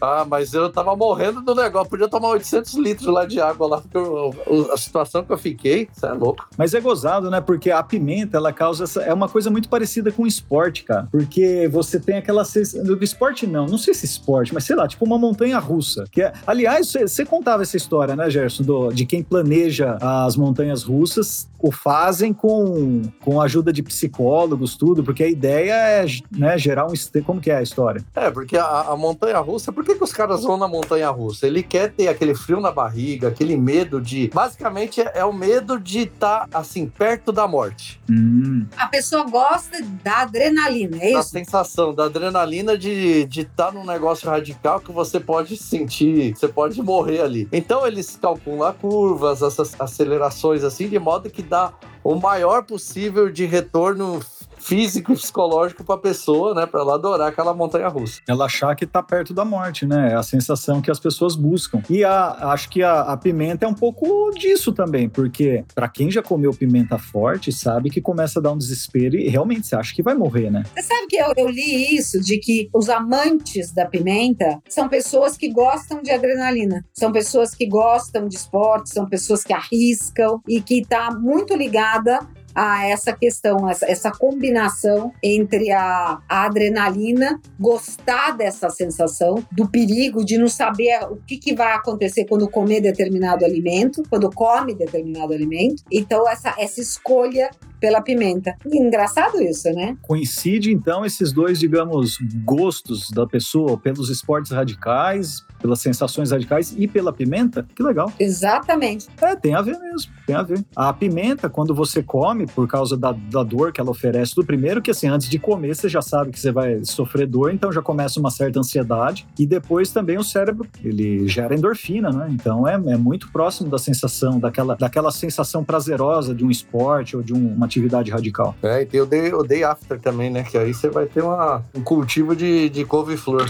Ah, 0.02 0.26
mas 0.28 0.54
eu 0.54 0.70
tava 0.72 0.96
morrendo 0.96 1.42
do 1.42 1.54
negócio. 1.56 1.90
Podia 1.90 2.08
tomar 2.08 2.30
800 2.30 2.74
litros 2.76 3.08
lá 3.08 3.26
de 3.26 3.40
água 3.40 3.68
lá, 3.68 3.82
porque 3.82 3.98
eu- 3.98 4.34
eu- 4.48 4.74
a 4.74 4.78
situação 4.78 5.24
que 5.24 5.32
eu 5.32 5.38
fiquei, 5.38 5.88
você 5.92 6.06
é 6.06 6.12
louco. 6.14 6.48
Mas 6.58 6.74
é 6.74 6.80
gozado, 6.82 7.30
né? 7.30 7.42
Porque 7.42 7.72
a 7.72 7.82
pimenta, 7.84 8.38
ela 8.38 8.52
causa 8.54 8.84
essa. 8.86 9.02
É 9.02 9.14
uma 9.14 9.28
coisa 9.30 9.50
muito 9.50 9.70
parecida 9.70 10.12
com 10.12 10.24
o 10.24 10.28
esporte, 10.28 10.84
cara. 10.84 11.08
Porque 11.12 11.68
você 11.72 12.00
tem 12.00 12.18
aquela. 12.18 12.44
Do 12.84 13.04
esporte, 13.04 13.46
não. 13.48 13.66
Não 13.66 13.78
sei 13.78 13.94
se 13.94 14.06
esporte, 14.06 14.54
mas 14.54 14.64
sei 14.64 14.76
lá, 14.76 14.88
tipo 14.88 15.04
uma 15.06 15.18
montanha 15.18 15.58
russa. 15.60 16.06
Que 16.12 16.22
é... 16.22 16.34
Aliás, 16.46 16.88
você- 16.90 17.08
você 17.08 17.26
contava 17.26 17.64
essa 17.64 17.76
história, 17.78 18.16
né, 18.16 18.30
Gerson? 18.30 18.64
Do- 18.64 18.92
de 18.92 19.06
quem 19.06 19.15
planeja 19.24 19.98
as 20.02 20.36
montanhas 20.36 20.84
russas, 20.84 21.48
o 21.66 21.72
fazem 21.72 22.32
com, 22.32 23.02
com 23.22 23.42
a 23.42 23.46
ajuda 23.46 23.74
de 23.74 23.82
psicólogos, 23.82 24.76
tudo, 24.76 25.04
porque 25.04 25.24
a 25.24 25.28
ideia 25.28 25.74
é 25.74 26.06
né, 26.32 26.58
gerar 26.58 26.86
um. 26.86 26.94
Como 27.26 27.42
que 27.42 27.50
é 27.50 27.58
a 27.58 27.62
história? 27.62 28.04
É, 28.16 28.30
porque 28.30 28.56
a, 28.56 28.82
a 28.82 28.96
montanha 28.96 29.40
russa, 29.40 29.72
por 29.72 29.84
que, 29.84 29.96
que 29.96 30.04
os 30.04 30.14
caras 30.14 30.44
vão 30.44 30.58
na 30.58 30.68
montanha 30.68 31.10
russa? 31.10 31.48
Ele 31.48 31.64
quer 31.64 31.92
ter 31.92 32.08
aquele 32.08 32.36
frio 32.36 32.60
na 32.60 32.72
barriga, 32.72 33.30
aquele 33.30 33.58
medo 33.58 34.00
de. 34.00 34.30
Basicamente 34.32 35.02
é, 35.02 35.14
é 35.16 35.26
o 35.26 35.34
medo 35.34 35.80
de 35.80 36.02
estar, 36.02 36.48
assim, 36.54 36.88
perto 36.88 37.32
da 37.32 37.48
morte. 37.48 38.00
Hum. 38.08 38.66
A 38.78 38.86
pessoa 38.86 39.24
gosta 39.24 39.82
da 40.04 40.22
adrenalina, 40.22 40.98
é 40.98 41.16
A 41.16 41.20
isso? 41.20 41.30
sensação 41.30 41.96
da 41.96 42.06
adrenalina 42.06 42.78
de 42.78 43.24
estar 43.24 43.28
de 43.28 43.46
tá 43.46 43.72
num 43.72 43.86
negócio 43.86 44.30
radical 44.30 44.80
que 44.80 44.92
você 44.92 45.20
pode 45.20 45.58
sentir, 45.58 46.36
você 46.36 46.48
pode 46.48 46.80
morrer 46.82 47.22
ali. 47.22 47.48
Então 47.52 47.88
eles 47.88 48.18
calculam 48.22 48.68
curvas, 49.06 49.44
essas 49.44 49.80
acelerações 49.80 50.64
assim, 50.64 50.90
de 50.90 50.98
modo 50.98 51.30
que 51.30 51.44
dá 51.44 51.72
o 52.04 52.16
maior 52.16 52.64
possível 52.64 53.30
de 53.30 53.46
retorno 53.46 54.20
físico 54.66 55.14
e 55.14 55.16
psicológico 55.16 55.84
pra 55.84 55.98
pessoa, 55.98 56.54
né? 56.56 56.66
Pra 56.66 56.82
ela 56.82 56.96
adorar 56.96 57.28
aquela 57.30 57.54
montanha 57.54 57.88
russa. 57.88 58.20
Ela 58.28 58.46
achar 58.46 58.76
que 58.76 58.86
tá 58.86 59.04
perto 59.04 59.34
da 59.34 59.46
morte, 59.46 59.86
né? 59.86 60.12
É 60.12 60.16
a 60.16 60.24
sensação 60.24 60.82
que 60.82 60.90
as 60.90 61.00
pessoas 61.00 61.36
buscam. 61.36 61.82
E 61.90 62.04
a- 62.04 62.52
acho 62.52 62.70
que 62.70 62.82
a, 62.82 63.02
a 63.02 63.18
pimenta 63.18 63.66
é 63.66 63.68
um 63.68 63.74
pouco 63.74 64.32
disso 64.32 64.74
também, 64.74 65.08
porque 65.08 65.64
pra 65.76 65.88
quem 65.88 66.10
já 66.10 66.24
comeu 66.24 66.52
pimenta 66.54 66.98
forte, 66.98 67.52
sabe 67.52 67.90
que 67.90 68.02
começa 68.02 68.40
a 68.40 68.42
dar 68.42 68.52
um 68.52 68.58
desespero 68.58 69.16
e 69.16 69.28
realmente 69.30 69.68
você 69.68 69.76
acha 69.76 69.94
que 69.94 70.02
vai 70.02 70.16
morrer, 70.16 70.50
né? 70.50 70.64
Você 70.74 70.82
sabe 70.82 71.08
que 71.08 71.16
eu, 71.18 71.34
eu 71.38 71.48
li 71.50 71.96
isso 71.96 72.20
de 72.20 72.38
que 72.40 72.70
os 72.74 72.90
amantes 72.90 73.72
da 73.72 73.86
pimenta 73.86 74.60
são 74.68 74.90
pessoas 74.90 75.38
que 75.38 75.50
gostam 75.52 76.02
de 76.02 76.12
adrenalina, 76.12 76.84
são 76.94 77.12
pessoas 77.12 77.54
que 77.54 77.68
gostam 77.68 78.28
de 78.28 78.36
esporte, 78.36 78.90
são 78.90 79.06
pessoas 79.08 79.44
que 79.44 79.54
arriscam 79.54 80.42
e 80.48 80.60
que 80.62 80.86
tá 80.86 81.12
muito 81.12 81.56
ligada 81.56 82.20
a 82.56 82.88
essa 82.88 83.12
questão, 83.12 83.70
essa, 83.70 84.12
combinação 84.12 85.12
entre 85.22 85.72
a, 85.72 86.20
a 86.30 86.46
adrenalina, 86.46 87.40
gostar 87.60 88.32
dessa 88.32 88.70
sensação, 88.70 89.44
do 89.52 89.68
perigo 89.68 90.24
de 90.24 90.38
não 90.38 90.48
saber 90.48 91.00
o 91.10 91.18
que, 91.18 91.38
que 91.38 91.54
vai 91.54 91.74
acontecer 91.74 92.26
quando 92.26 92.50
comer 92.50 92.80
determinado 92.80 93.44
alimento, 93.44 94.04
quando 94.10 94.32
come 94.32 94.74
determinado 94.74 95.34
alimento. 95.34 95.84
Então, 95.92 96.28
essa, 96.30 96.56
essa 96.58 96.80
escolha 96.80 97.50
pela 97.80 98.02
pimenta. 98.02 98.56
Engraçado 98.66 99.42
isso, 99.42 99.70
né? 99.72 99.98
Coincide 100.02 100.72
então 100.72 101.06
esses 101.06 101.32
dois, 101.32 101.60
digamos, 101.60 102.18
gostos 102.44 103.12
da 103.12 103.28
pessoa 103.28 103.78
pelos 103.78 104.10
esportes 104.10 104.52
radicais, 104.52 105.46
pelas 105.66 105.80
sensações 105.82 106.30
radicais 106.32 106.76
e 106.78 106.88
pela 106.88 107.12
pimenta? 107.12 107.66
Que 107.76 107.82
legal. 107.82 108.12
Exatamente. 108.20 109.08
É, 109.20 109.36
tem 109.36 109.56
a 109.56 109.62
ver 109.62 109.78
mesmo, 109.80 110.12
tem 110.28 110.36
a 110.36 110.44
ver. 110.44 110.64
A 110.76 110.94
pimenta, 110.94 111.50
quando 111.50 111.74
você 111.74 112.04
come, 112.04 112.46
por 112.46 112.68
causa 112.68 112.96
da, 112.96 113.12
da 113.12 113.42
dor 113.42 113.72
que 113.74 113.82
ela 113.82 113.90
oferece, 113.90 114.36
do 114.36 114.46
primeiro 114.46 114.82
que 114.82 114.92
assim, 114.92 115.08
antes 115.08 115.28
de 115.28 115.40
comer, 115.40 115.76
você 115.76 115.90
já 115.90 116.02
sabe 116.02 116.30
que 116.32 116.40
você 116.40 116.52
vai 116.52 116.84
sofrer 116.86 117.26
dor, 117.28 117.52
então 117.52 117.72
já 117.72 117.82
começa 117.82 118.20
uma 118.20 118.30
certa 118.30 118.60
ansiedade. 118.60 119.26
E 119.40 119.46
depois 119.48 119.90
também 119.92 120.18
o 120.18 120.24
cérebro, 120.24 120.68
ele 120.84 121.28
gera 121.28 121.56
endorfina, 121.56 122.12
né? 122.12 122.28
Então 122.30 122.68
é, 122.68 122.74
é 122.76 122.98
muito 122.98 123.32
próximo 123.32 123.70
da 123.70 123.80
sensação, 123.80 124.40
daquela, 124.40 124.76
daquela 124.76 125.12
sensação 125.12 125.64
prazerosa 125.64 126.36
de 126.36 126.46
um 126.46 126.52
esporte 126.52 127.18
ou 127.18 127.24
de 127.24 127.34
um- 127.34 127.56
uma 127.56 127.66
atividade 127.66 128.12
radical. 128.12 128.56
É, 128.62 128.84
e 128.84 128.86
tem 128.86 129.02
o 129.02 129.06
day, 129.06 129.34
o 129.34 129.42
day 129.42 129.64
after 129.64 130.00
também, 130.00 130.30
né? 130.30 130.44
Que 130.44 130.58
aí 130.58 130.74
você 130.74 130.90
vai 130.90 131.06
ter 131.08 131.24
uma, 131.24 131.64
um 131.74 131.82
cultivo 131.82 132.36
de, 132.36 132.70
de 132.70 132.86
couve-flor. 132.86 133.46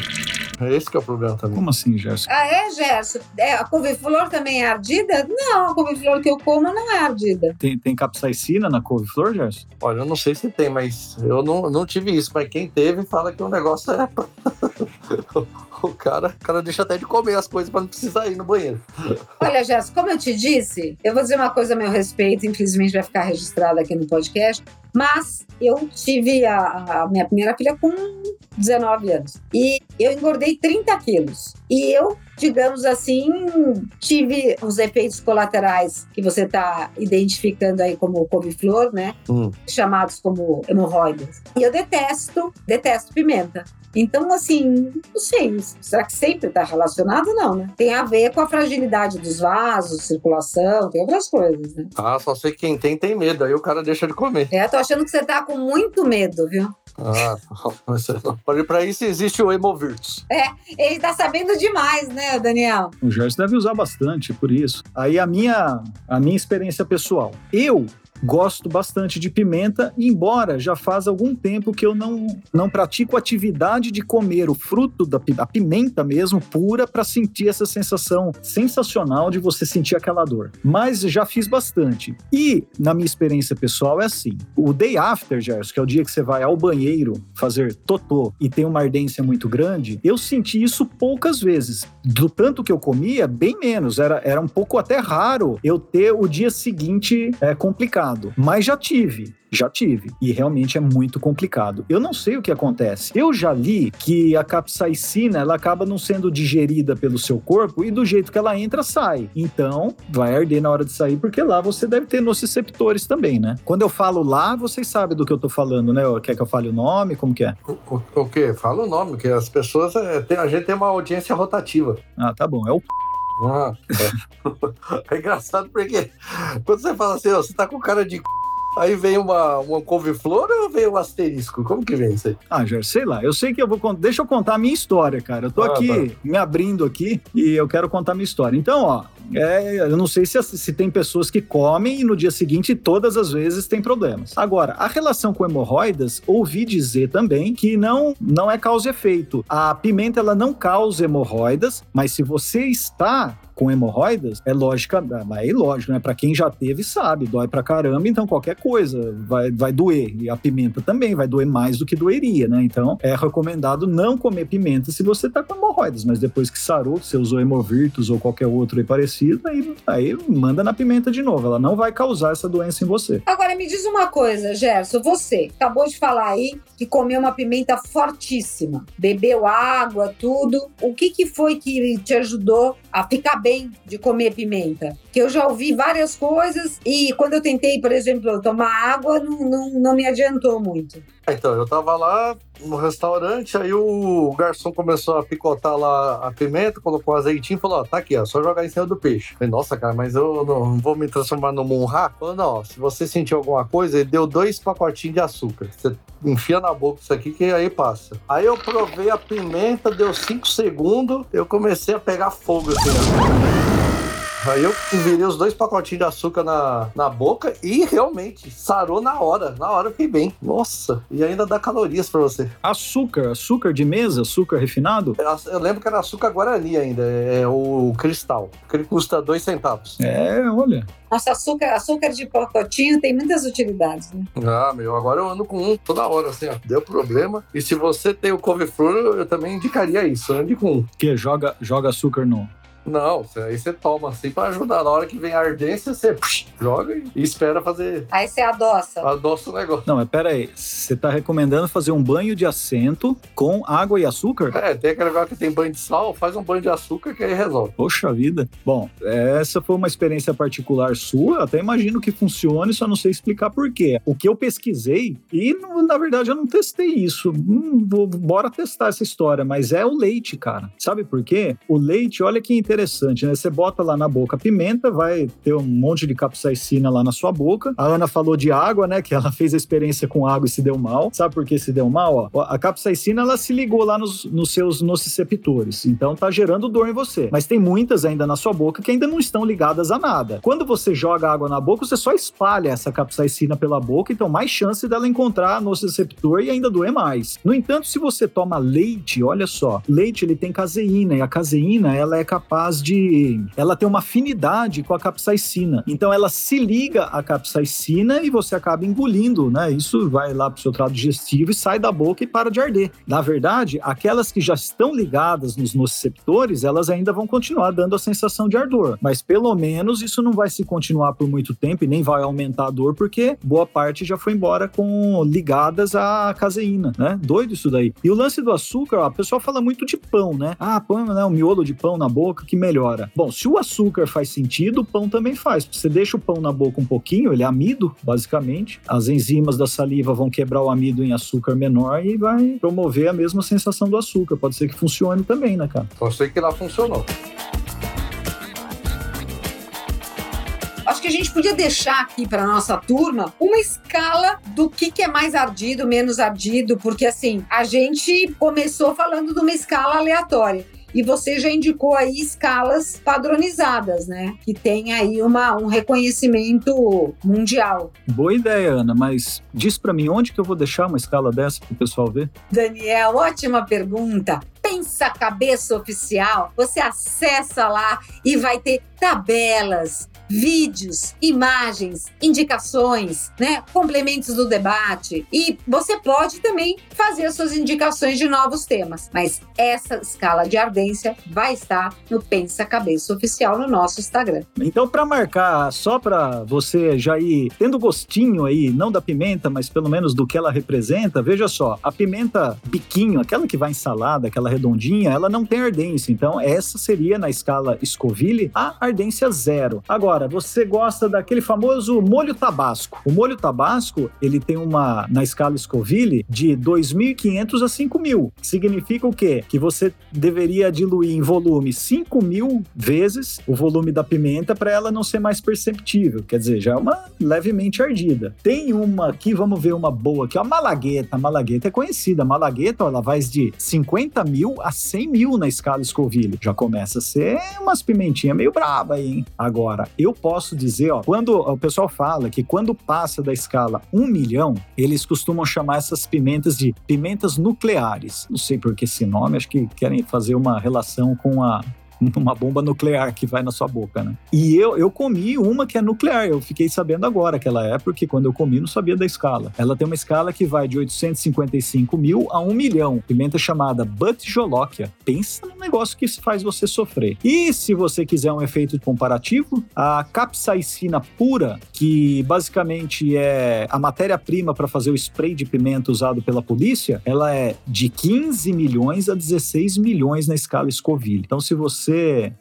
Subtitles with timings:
[0.59, 1.55] É esse que é o problema também.
[1.55, 2.29] Como assim, Gerson?
[2.29, 3.19] Ah, é, Gerson?
[3.37, 5.27] É, a couve-flor também é ardida?
[5.27, 7.55] Não, a couve-flor que eu como não é ardida.
[7.59, 9.67] Tem, tem capsaicina na couve-flor, Gerson?
[9.81, 12.31] Olha, eu não sei se tem, mas eu não, não tive isso.
[12.33, 14.09] Mas quem teve fala que o negócio é.
[15.81, 18.43] o, cara, o cara deixa até de comer as coisas pra não precisar ir no
[18.43, 18.81] banheiro.
[19.39, 22.93] Olha, Gerson, como eu te disse, eu vou dizer uma coisa a meu respeito, infelizmente
[22.93, 24.63] vai ficar registrado aqui no podcast,
[24.95, 27.91] mas eu tive a, a minha primeira filha com
[28.57, 31.53] 19 anos e eu engordei 30 quilos.
[31.69, 33.29] E eu, digamos assim,
[33.99, 39.15] tive os efeitos colaterais que você está identificando aí como couve-flor, né?
[39.29, 39.51] Hum.
[39.67, 41.41] Chamados como hemorroidas.
[41.57, 43.65] E eu detesto, detesto pimenta.
[43.95, 47.33] Então, assim, não sei, será que sempre está relacionado?
[47.33, 47.67] Não, né?
[47.77, 51.87] Tem a ver com a fragilidade dos vasos, circulação, tem outras coisas, né?
[51.95, 53.43] Ah, só sei que quem tem, tem medo.
[53.43, 54.47] Aí o cara deixa de comer.
[54.51, 56.69] É, tô achando que você tá com muito medo, viu?
[56.97, 57.35] Ah,
[57.87, 58.07] mas
[58.67, 60.25] pra isso existe o Hemovirtus.
[60.77, 62.91] Ele tá sabendo demais, né, Daniel?
[63.01, 64.83] O Gerson deve usar bastante por isso.
[64.95, 67.31] Aí a minha, a minha experiência pessoal.
[67.51, 67.85] Eu
[68.23, 73.91] gosto bastante de pimenta, embora já faz algum tempo que eu não, não pratico atividade
[73.91, 79.65] de comer o fruto da pimenta mesmo, pura, para sentir essa sensação sensacional de você
[79.65, 80.51] sentir aquela dor.
[80.63, 82.15] Mas já fiz bastante.
[82.31, 86.03] E, na minha experiência pessoal, é assim: o day after, Gerson, que é o dia
[86.03, 90.61] que você vai ao banheiro fazer totô e tem uma ardência muito grande, eu senti
[90.61, 91.85] isso poucas vezes.
[92.03, 93.99] Do tanto que eu comia, bem menos.
[93.99, 98.04] Era, era um pouco até raro eu ter o dia seguinte é, complicado.
[98.37, 99.33] Mas já tive.
[99.51, 100.11] Já tive.
[100.21, 101.85] E realmente é muito complicado.
[101.87, 103.13] Eu não sei o que acontece.
[103.15, 107.89] Eu já li que a capsaicina ela acaba não sendo digerida pelo seu corpo e
[107.91, 109.29] do jeito que ela entra, sai.
[109.35, 113.55] Então, vai arder na hora de sair, porque lá você deve ter nociceptores também, né?
[113.63, 116.03] Quando eu falo lá, vocês sabem do que eu tô falando, né?
[116.21, 117.15] Quer que eu fale o nome?
[117.15, 117.55] Como que é?
[117.67, 118.53] O, o, o quê?
[118.53, 119.95] Fala o nome, que as pessoas.
[119.95, 121.95] é, tem- a gente tem uma audiência rotativa.
[122.17, 122.67] Ah, tá bom.
[122.67, 122.81] É o
[123.43, 125.13] Ah, é.
[125.15, 126.09] é engraçado porque
[126.63, 128.23] quando você fala assim, ó, você tá com cara de c...
[128.79, 131.63] aí vem uma, uma couve-flor ou vem um asterisco?
[131.63, 132.37] Como que vem isso aí?
[132.49, 133.23] Ah, Jorge, sei lá.
[133.23, 133.99] Eu sei que eu vou contar.
[133.99, 135.47] Deixa eu contar a minha história, cara.
[135.47, 138.57] Eu tô Ah, aqui me abrindo aqui e eu quero contar a minha história.
[138.57, 142.31] Então, ó, é, eu não sei se, se tem pessoas que comem e no dia
[142.31, 144.33] seguinte todas as vezes tem problemas.
[144.35, 149.43] Agora, a relação com hemorroidas, ouvi dizer também que não, não é causa e efeito.
[149.47, 155.03] A pimenta ela não causa hemorroidas, mas se você está com hemorroidas, é lógica,
[155.41, 155.99] é lógico, né?
[155.99, 160.13] Pra quem já teve, sabe, dói pra caramba, então qualquer coisa vai, vai doer.
[160.19, 162.61] E a pimenta também vai doer mais do que doeria, né?
[162.63, 166.99] Então é recomendado não comer pimenta se você tá com hemorroidas, mas depois que sarou,
[166.99, 171.21] que você usou hemovirtus ou qualquer outro aí parecido, aí, aí manda na pimenta de
[171.21, 171.47] novo.
[171.47, 173.21] Ela não vai causar essa doença em você.
[173.25, 177.77] Agora me diz uma coisa, Gerson, você acabou de falar aí que comeu uma pimenta
[177.77, 180.69] fortíssima, bebeu água, tudo.
[180.81, 184.97] O que que foi que te ajudou a ficar bem de comer pimenta?
[185.11, 189.39] Que eu já ouvi várias coisas e quando eu tentei, por exemplo, tomar água, não,
[189.47, 191.01] não, não me adiantou muito.
[191.27, 196.79] Então, eu tava lá no restaurante, aí o garçom começou a picotar lá a pimenta,
[196.79, 199.33] colocou um azeitinho e falou: Ó, tá aqui, ó, só jogar em cima do peixe.
[199.33, 202.11] Falei, nossa, cara, mas eu não vou me transformar num munra?
[202.19, 205.69] Falou, não, se você sentir alguma coisa, ele deu dois pacotinhos de açúcar.
[205.75, 208.17] Você enfia na boca isso aqui que aí passa.
[208.27, 212.89] Aí eu provei a pimenta, deu cinco segundos, eu comecei a pegar fogo assim.
[213.71, 213.74] ó.
[214.47, 219.19] Aí eu virei os dois pacotinhos de açúcar na, na boca e realmente sarou na
[219.19, 219.55] hora.
[219.57, 220.35] Na hora eu fiquei bem.
[220.39, 222.47] Nossa, e ainda dá calorias pra você.
[222.61, 225.17] Açúcar, açúcar de mesa, açúcar refinado?
[225.47, 229.97] Eu lembro que era açúcar Guarani ainda, é o cristal, que ele custa dois centavos.
[229.99, 230.85] É, olha.
[231.09, 234.23] Nossa, açúcar, açúcar de pacotinho tem muitas utilidades, né?
[234.45, 236.55] Ah, meu, agora eu ando com um toda hora, assim, ó.
[236.65, 237.43] Deu problema.
[237.53, 240.33] E se você tem o couve-flor, eu também indicaria isso.
[240.33, 240.85] Ande com um.
[240.97, 242.47] Que joga, joga açúcar no.
[242.85, 244.83] Não, aí você toma assim pra ajudar.
[244.83, 248.05] Na hora que vem a ardência, você psh, joga e espera fazer.
[248.11, 249.01] Aí você adoça.
[249.01, 249.83] Adoça o negócio.
[249.87, 250.49] Não, mas pera aí.
[250.55, 254.51] Você tá recomendando fazer um banho de assento com água e açúcar?
[254.55, 257.23] É, tem aquele negócio que tem banho de sal, faz um banho de açúcar que
[257.23, 257.73] aí resolve.
[257.75, 258.47] Poxa vida.
[258.65, 261.43] Bom, essa foi uma experiência particular sua.
[261.43, 263.99] Até imagino que funcione, só não sei explicar por quê.
[264.05, 265.53] O que eu pesquisei, e
[265.87, 267.31] na verdade eu não testei isso.
[267.31, 270.69] Hum, vou- bora testar essa história, mas é o leite, cara.
[270.77, 271.55] Sabe por quê?
[271.67, 273.35] O leite, olha que interessante, né?
[273.35, 277.31] Você bota lá na boca pimenta, vai ter um monte de capsaicina lá na sua
[277.31, 277.73] boca.
[277.77, 279.01] A Ana falou de água, né?
[279.01, 281.09] Que ela fez a experiência com água e se deu mal.
[281.13, 282.29] Sabe por que se deu mal?
[282.33, 285.85] Ó, a capsaicina, ela se ligou lá nos, nos seus nociceptores.
[285.85, 287.29] Então tá gerando dor em você.
[287.31, 290.39] Mas tem muitas ainda na sua boca que ainda não estão ligadas a nada.
[290.41, 294.49] Quando você joga água na boca, você só espalha essa capsaicina pela boca, então mais
[294.49, 297.37] chance dela encontrar nociceptor e ainda doer mais.
[297.43, 301.95] No entanto, se você toma leite, olha só, leite ele tem caseína e a caseína
[301.95, 305.83] ela é capaz de, ela tem uma afinidade com a capsaicina.
[305.87, 309.71] Então ela se liga à capsaicina e você acaba engolindo, né?
[309.71, 312.91] Isso vai lá pro seu trato digestivo e sai da boca e para de arder.
[313.07, 317.99] Na verdade, aquelas que já estão ligadas nos nociceptores, elas ainda vão continuar dando a
[317.99, 321.87] sensação de ardor, mas pelo menos isso não vai se continuar por muito tempo e
[321.87, 326.91] nem vai aumentar a dor porque boa parte já foi embora com ligadas à caseína,
[326.97, 327.19] né?
[327.21, 327.93] Doido isso daí.
[328.03, 330.55] E o lance do açúcar, ó, a pessoa fala muito de pão, né?
[330.59, 331.25] Ah, pão, né?
[331.25, 333.11] Um miolo de pão na boca que melhora.
[333.15, 335.67] Bom, se o açúcar faz sentido, o pão também faz.
[335.71, 338.79] Você deixa o pão na boca um pouquinho, ele é amido, basicamente.
[338.87, 343.13] As enzimas da saliva vão quebrar o amido em açúcar menor e vai promover a
[343.13, 344.37] mesma sensação do açúcar.
[344.37, 345.87] Pode ser que funcione também, né, cara?
[345.97, 347.05] Só sei que lá funcionou.
[350.85, 355.01] Acho que a gente podia deixar aqui para nossa turma uma escala do que, que
[355.01, 360.65] é mais ardido, menos ardido, porque assim, a gente começou falando de uma escala aleatória.
[360.95, 364.33] E você já indicou aí escalas padronizadas, né?
[364.45, 367.91] Que tem aí uma, um reconhecimento mundial.
[368.07, 371.59] Boa ideia, Ana, mas diz pra mim onde que eu vou deixar uma escala dessa
[371.59, 372.29] pro pessoal ver?
[372.49, 374.39] Daniel, ótima pergunta.
[374.61, 384.35] Pensa Cabeça Oficial, você acessa lá e vai ter tabelas, vídeos, imagens, indicações, né, complementos
[384.35, 389.09] do debate e você pode também fazer as suas indicações de novos temas.
[389.13, 394.43] Mas essa escala de ardência vai estar no Pensa Cabeça Oficial no nosso Instagram.
[394.59, 399.69] Então, pra marcar, só pra você já ir tendo gostinho aí, não da pimenta, mas
[399.69, 403.73] pelo menos do que ela representa, veja só, a pimenta biquinho, aquela que vai em
[403.73, 406.11] salada, aquela redondinha, ela não tem ardência.
[406.11, 409.83] Então, essa seria na escala Scoville a ardência zero.
[409.87, 413.01] Agora, você gosta daquele famoso molho tabasco.
[413.05, 418.31] O molho tabasco, ele tem uma, na escala Scoville, de 2.500 a 5.000.
[418.41, 419.43] Significa o quê?
[419.47, 425.03] Que você deveria diluir em volume 5.000 vezes o volume da pimenta para ela não
[425.03, 426.23] ser mais perceptível.
[426.27, 428.35] Quer dizer, já é uma levemente ardida.
[428.41, 431.09] Tem uma aqui, vamos ver uma boa aqui, a malagueta.
[431.11, 432.23] A malagueta é conhecida.
[432.23, 436.37] A malagueta, ela vai de 50 mil a 100 mil na escala Scoville.
[436.41, 439.25] Já começa a ser umas pimentinhas meio braba aí, hein?
[439.37, 444.07] Agora, eu posso dizer, ó, quando o pessoal fala que quando passa da escala 1
[444.07, 448.27] milhão, eles costumam chamar essas pimentas de pimentas nucleares.
[448.29, 451.61] Não sei por que esse nome, acho que querem fazer uma relação com a
[452.15, 454.15] uma bomba nuclear que vai na sua boca, né?
[454.31, 457.77] E eu, eu comi uma que é nuclear, eu fiquei sabendo agora que ela é,
[457.77, 459.51] porque quando eu comi não sabia da escala.
[459.57, 463.03] Ela tem uma escala que vai de 855 mil a 1 milhão.
[463.07, 464.91] Pimenta chamada Butjolokia.
[465.03, 467.17] Pensa num negócio que faz você sofrer.
[467.23, 474.53] E se você quiser um efeito comparativo, a capsaicina pura, que basicamente é a matéria-prima
[474.53, 479.15] para fazer o spray de pimenta usado pela polícia, ela é de 15 milhões a
[479.15, 481.23] 16 milhões na escala Scoville.
[481.25, 481.84] Então, se você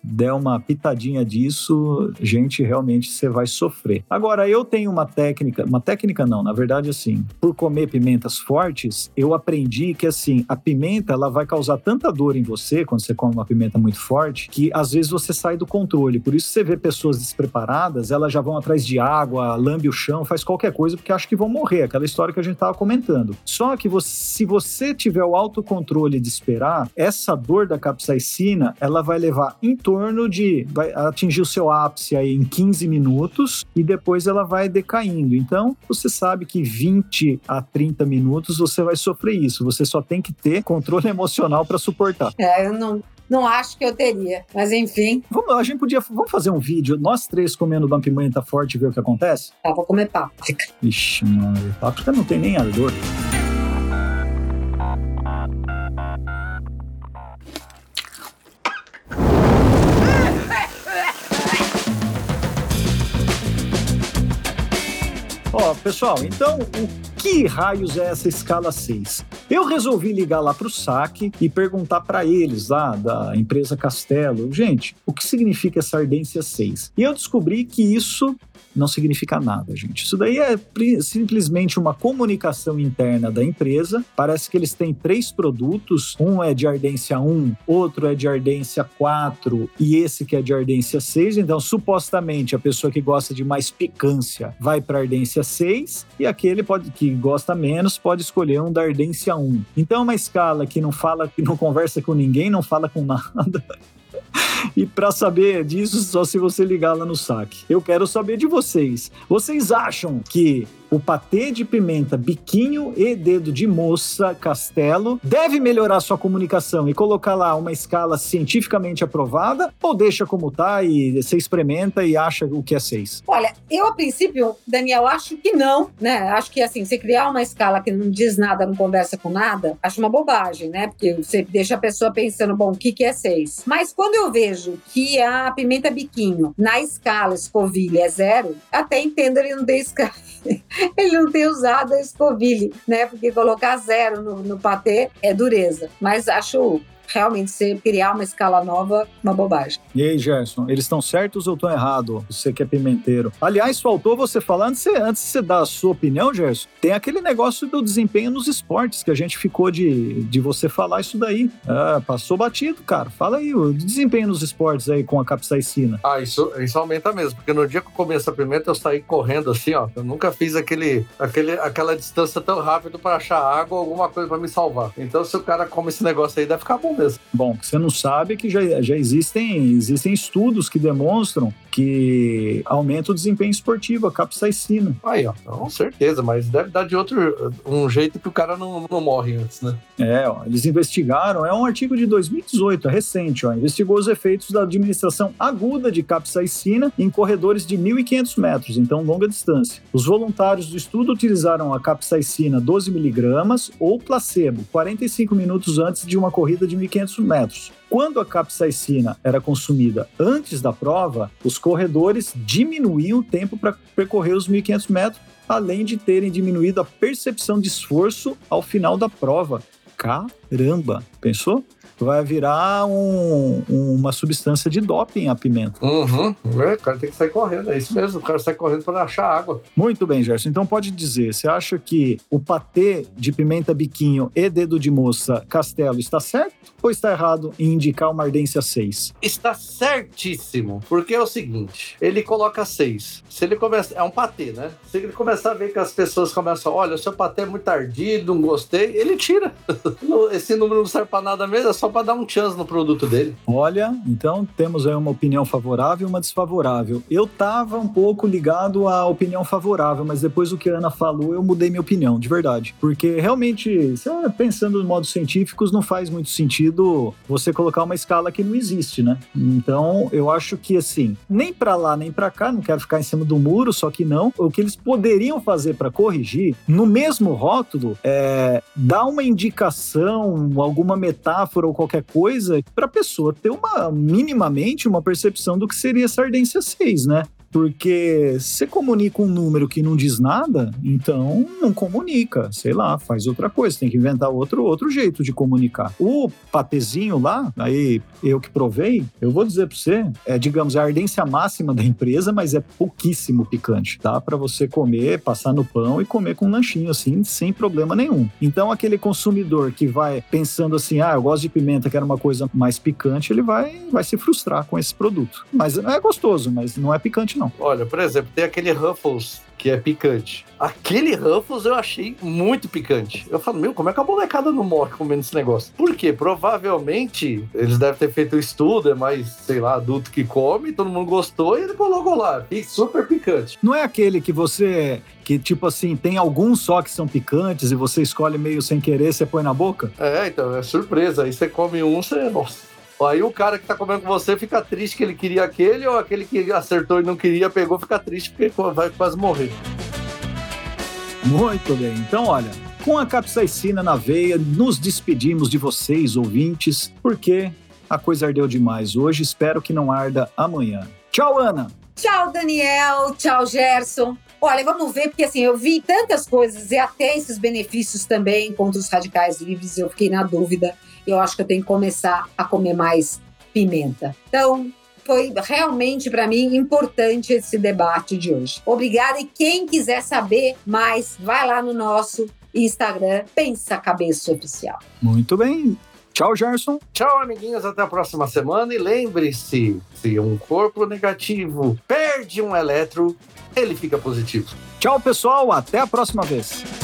[0.03, 4.05] der uma pitadinha disso, gente, realmente você vai sofrer.
[4.09, 9.11] Agora, eu tenho uma técnica, uma técnica não, na verdade, assim, por comer pimentas fortes,
[9.17, 13.15] eu aprendi que, assim, a pimenta, ela vai causar tanta dor em você quando você
[13.15, 16.21] come uma pimenta muito forte, que às vezes você sai do controle.
[16.21, 20.25] Por isso você vê pessoas despreparadas, elas já vão atrás de água, lambe o chão,
[20.25, 21.83] faz qualquer coisa porque acham que vão morrer.
[21.83, 23.37] Aquela história que a gente estava comentando.
[23.45, 29.03] Só que você, se você tiver o autocontrole de esperar, essa dor da capsaicina, ela
[29.03, 30.67] vai levar em torno de.
[30.71, 35.35] vai atingir o seu ápice aí em 15 minutos e depois ela vai decaindo.
[35.35, 39.65] Então, você sabe que 20 a 30 minutos você vai sofrer isso.
[39.65, 42.33] Você só tem que ter controle emocional para suportar.
[42.39, 44.45] É, eu não, não acho que eu teria.
[44.55, 48.43] Mas enfim, Vamos, a gente podia vamos fazer um vídeo, nós três comendo uma pimenta
[48.43, 49.53] forte e ver o que acontece?
[49.63, 50.67] tá, vou comer páprica.
[50.83, 52.93] Ixi, mano, páprica não tem nem ardor.
[65.57, 69.25] Ó, pessoal, então o que raios é essa escala 6?
[69.49, 74.53] Eu resolvi ligar lá para o SAC e perguntar para eles lá da empresa Castelo,
[74.53, 76.93] gente, o que significa essa ardência 6?
[76.95, 78.37] E eu descobri que isso
[78.75, 80.05] não significa nada, gente.
[80.05, 80.59] Isso daí é
[81.01, 84.05] simplesmente uma comunicação interna da empresa.
[84.17, 88.85] Parece que eles têm três produtos: um é de ardência 1, outro é de ardência
[88.99, 91.39] 4 e esse que é de ardência 6.
[91.39, 96.63] Então, supostamente, a pessoa que gosta de mais picância vai para ardência 6 e aquele
[96.63, 99.63] pode, que gosta menos pode escolher um da ardência 1.
[99.77, 103.03] Então, é uma escala que não fala, que não conversa com ninguém, não fala com
[103.05, 103.65] nada.
[104.77, 107.65] E para saber disso, só se você ligar lá no saque.
[107.69, 109.11] Eu quero saber de vocês.
[109.29, 115.99] Vocês acham que o patê de pimenta biquinho e dedo de moça castelo deve melhorar
[116.01, 121.37] sua comunicação e colocar lá uma escala cientificamente aprovada ou deixa como tá e você
[121.37, 123.23] experimenta e acha o que é seis?
[123.27, 126.29] Olha, eu a princípio, Daniel, acho que não, né?
[126.29, 129.77] Acho que assim, você criar uma escala que não diz nada, não conversa com nada,
[129.83, 130.87] acho uma bobagem, né?
[130.87, 133.63] Porque você deixa a pessoa pensando, bom, o que, que é seis?
[133.67, 139.39] Mas quando eu vejo que a pimenta biquinho na escala Scoville é zero, até entendo
[139.39, 140.13] ele não ter escala.
[140.97, 143.07] ele não ter usado a Scoville, né?
[143.07, 145.91] Porque colocar zero no, no patê é dureza.
[146.01, 146.81] Mas acho
[147.15, 149.81] realmente você criar uma escala nova, uma bobagem.
[149.95, 152.23] E aí, Gerson, eles estão certos ou estão errados?
[152.29, 153.33] Você que é pimenteiro.
[153.41, 156.69] Aliás, faltou você falar, antes de você, antes de você dar a sua opinião, Gerson,
[156.81, 161.01] tem aquele negócio do desempenho nos esportes, que a gente ficou de, de você falar
[161.01, 161.51] isso daí.
[161.67, 163.11] Ah, passou batido, cara.
[163.11, 166.01] Fala aí, o desempenho nos esportes aí com a capsaicina.
[166.03, 169.01] Ah, isso, isso aumenta mesmo, porque no dia que eu comi essa pimenta, eu saí
[169.01, 169.89] correndo assim, ó.
[169.95, 174.29] Eu nunca fiz aquele, aquele, aquela distância tão rápido para achar água ou alguma coisa
[174.29, 174.91] para me salvar.
[174.99, 177.04] Então, se o cara come esse negócio aí, deve ficar bom mesmo.
[177.33, 183.11] Bom, que você não sabe que já, já existem, existem estudos que demonstram que aumenta
[183.11, 184.95] o desempenho esportivo, a capsaicina.
[185.03, 188.87] Aí, ó, com certeza, mas deve dar de outro um jeito que o cara não,
[188.89, 189.77] não morre antes, né?
[189.99, 194.53] É, ó, eles investigaram, é um artigo de 2018, é recente, ó, investigou os efeitos
[194.53, 199.83] da administração aguda de capsaicina em corredores de 1.500 metros, então longa distância.
[199.93, 206.31] Os voluntários do estudo utilizaram a capsaicina 12mg ou placebo, 45 minutos antes de uma
[206.31, 207.73] corrida de 1.500 metros.
[207.95, 214.35] Quando a capsaicina era consumida antes da prova, os corredores diminuíam o tempo para percorrer
[214.35, 219.63] os 1.500 metros, além de terem diminuído a percepção de esforço ao final da prova.
[219.97, 221.65] Caramba, pensou?
[221.99, 225.85] Vai virar um- uma substância de doping a pimenta.
[225.85, 226.35] Uhum.
[226.61, 228.19] É, o cara tem que sair correndo, é isso mesmo.
[228.19, 229.63] O cara sai correndo para achar água.
[229.77, 230.49] Muito bem, Gerson.
[230.49, 235.45] Então pode dizer, você acha que o patê de pimenta biquinho e dedo de moça
[235.49, 239.15] castelo está certo ou está errado em indicar uma ardência 6?
[239.23, 243.23] Está certíssimo, porque é o seguinte: ele coloca seis.
[243.29, 243.95] Se ele começa.
[243.95, 244.71] É um patê, né?
[244.91, 247.69] Se ele começar a ver que as pessoas começam, olha, o seu patê é muito
[247.69, 249.55] ardido, não gostei, ele tira.
[250.33, 253.07] Esse número não serve pra nada mesmo, é só pra dar um chance no produto
[253.07, 253.35] dele.
[253.47, 257.03] Olha, então temos aí uma opinião favorável e uma desfavorável.
[257.11, 261.35] Eu tava um pouco ligado à opinião favorável, mas depois do que a Ana falou,
[261.35, 262.75] eu mudei minha opinião, de verdade.
[262.81, 263.95] Porque realmente,
[264.37, 269.03] pensando em modos científicos, não faz muito sentido você colocar uma escala que não existe,
[269.03, 269.19] né?
[269.35, 273.03] Então, eu acho que assim, nem pra lá nem pra cá, não quero ficar em
[273.03, 274.33] cima do muro, só que não.
[274.39, 280.97] O que eles poderiam fazer pra corrigir, no mesmo rótulo, é dar uma indicação, alguma
[280.97, 286.63] metáfora qualquer coisa, pra pessoa ter uma minimamente uma percepção do que seria essa ardência
[286.63, 287.25] 6, né?
[287.55, 293.29] Porque você comunica um número que não diz nada, então não comunica, sei lá, faz
[293.29, 295.95] outra coisa, tem que inventar outro, outro jeito de comunicar.
[296.01, 300.83] O patezinho lá, aí eu que provei, eu vou dizer para você, é, digamos, a
[300.83, 304.01] ardência máxima da empresa, mas é pouquíssimo picante.
[304.03, 307.95] Dá para você comer, passar no pão e comer com um lanchinho assim, sem problema
[307.95, 308.29] nenhum.
[308.43, 312.51] Então, aquele consumidor que vai pensando assim, ah, eu gosto de pimenta, quero uma coisa
[312.53, 315.47] mais picante, ele vai, vai se frustrar com esse produto.
[315.53, 317.44] Mas é gostoso, mas não é picante, não.
[317.59, 320.45] Olha, por exemplo, tem aquele Ruffles que é picante.
[320.61, 323.27] Aquele Ruffles eu achei muito picante.
[323.31, 325.73] Eu falo, meu, como é que a molecada não morre comendo esse negócio?
[325.75, 326.13] Por quê?
[326.13, 330.91] Provavelmente eles devem ter feito um estudo, é mais, sei lá, adulto que come, todo
[330.91, 332.45] mundo gostou e ele colocou lá.
[332.51, 333.59] E super picante.
[333.63, 337.75] Não é aquele que você que tipo assim, tem alguns só que são picantes e
[337.75, 339.91] você escolhe meio sem querer, você põe na boca?
[339.99, 341.25] É, então, é surpresa.
[341.25, 342.29] Aí você come um, você.
[342.29, 342.74] Nossa.
[343.03, 345.99] Aí o cara que tá comendo com você fica triste que ele queria aquele, ou
[345.99, 349.51] aquele que acertou e não queria, pegou, fica triste porque vai quase morrer.
[351.25, 351.95] Muito bem.
[351.95, 352.51] Então, olha,
[352.85, 357.51] com a capsaicina na veia, nos despedimos de vocês, ouvintes, porque
[357.89, 359.23] a coisa ardeu demais hoje.
[359.23, 360.87] Espero que não arda amanhã.
[361.11, 361.69] Tchau, Ana!
[361.97, 363.15] Tchau, Daniel.
[363.17, 364.17] Tchau, Gerson.
[364.41, 368.79] Olha, vamos ver, porque assim, eu vi tantas coisas e até esses benefícios também contra
[368.79, 370.77] os radicais livres, eu fiquei na dúvida.
[371.07, 373.21] Eu acho que eu tenho que começar a comer mais
[373.53, 374.17] pimenta.
[374.29, 374.71] Então,
[375.05, 378.61] foi realmente para mim importante esse debate de hoje.
[378.65, 384.79] Obrigada e quem quiser saber mais, vai lá no nosso Instagram, Pensa Cabeça Oficial.
[385.03, 385.77] Muito bem.
[386.13, 386.79] Tchau, Gerson.
[386.93, 387.65] Tchau, amiguinhos.
[387.65, 388.73] Até a próxima semana.
[388.73, 393.13] E lembre-se: se um corpo negativo perde um elétron,
[393.57, 394.55] ele fica positivo.
[394.79, 395.51] Tchau, pessoal.
[395.51, 396.84] Até a próxima vez.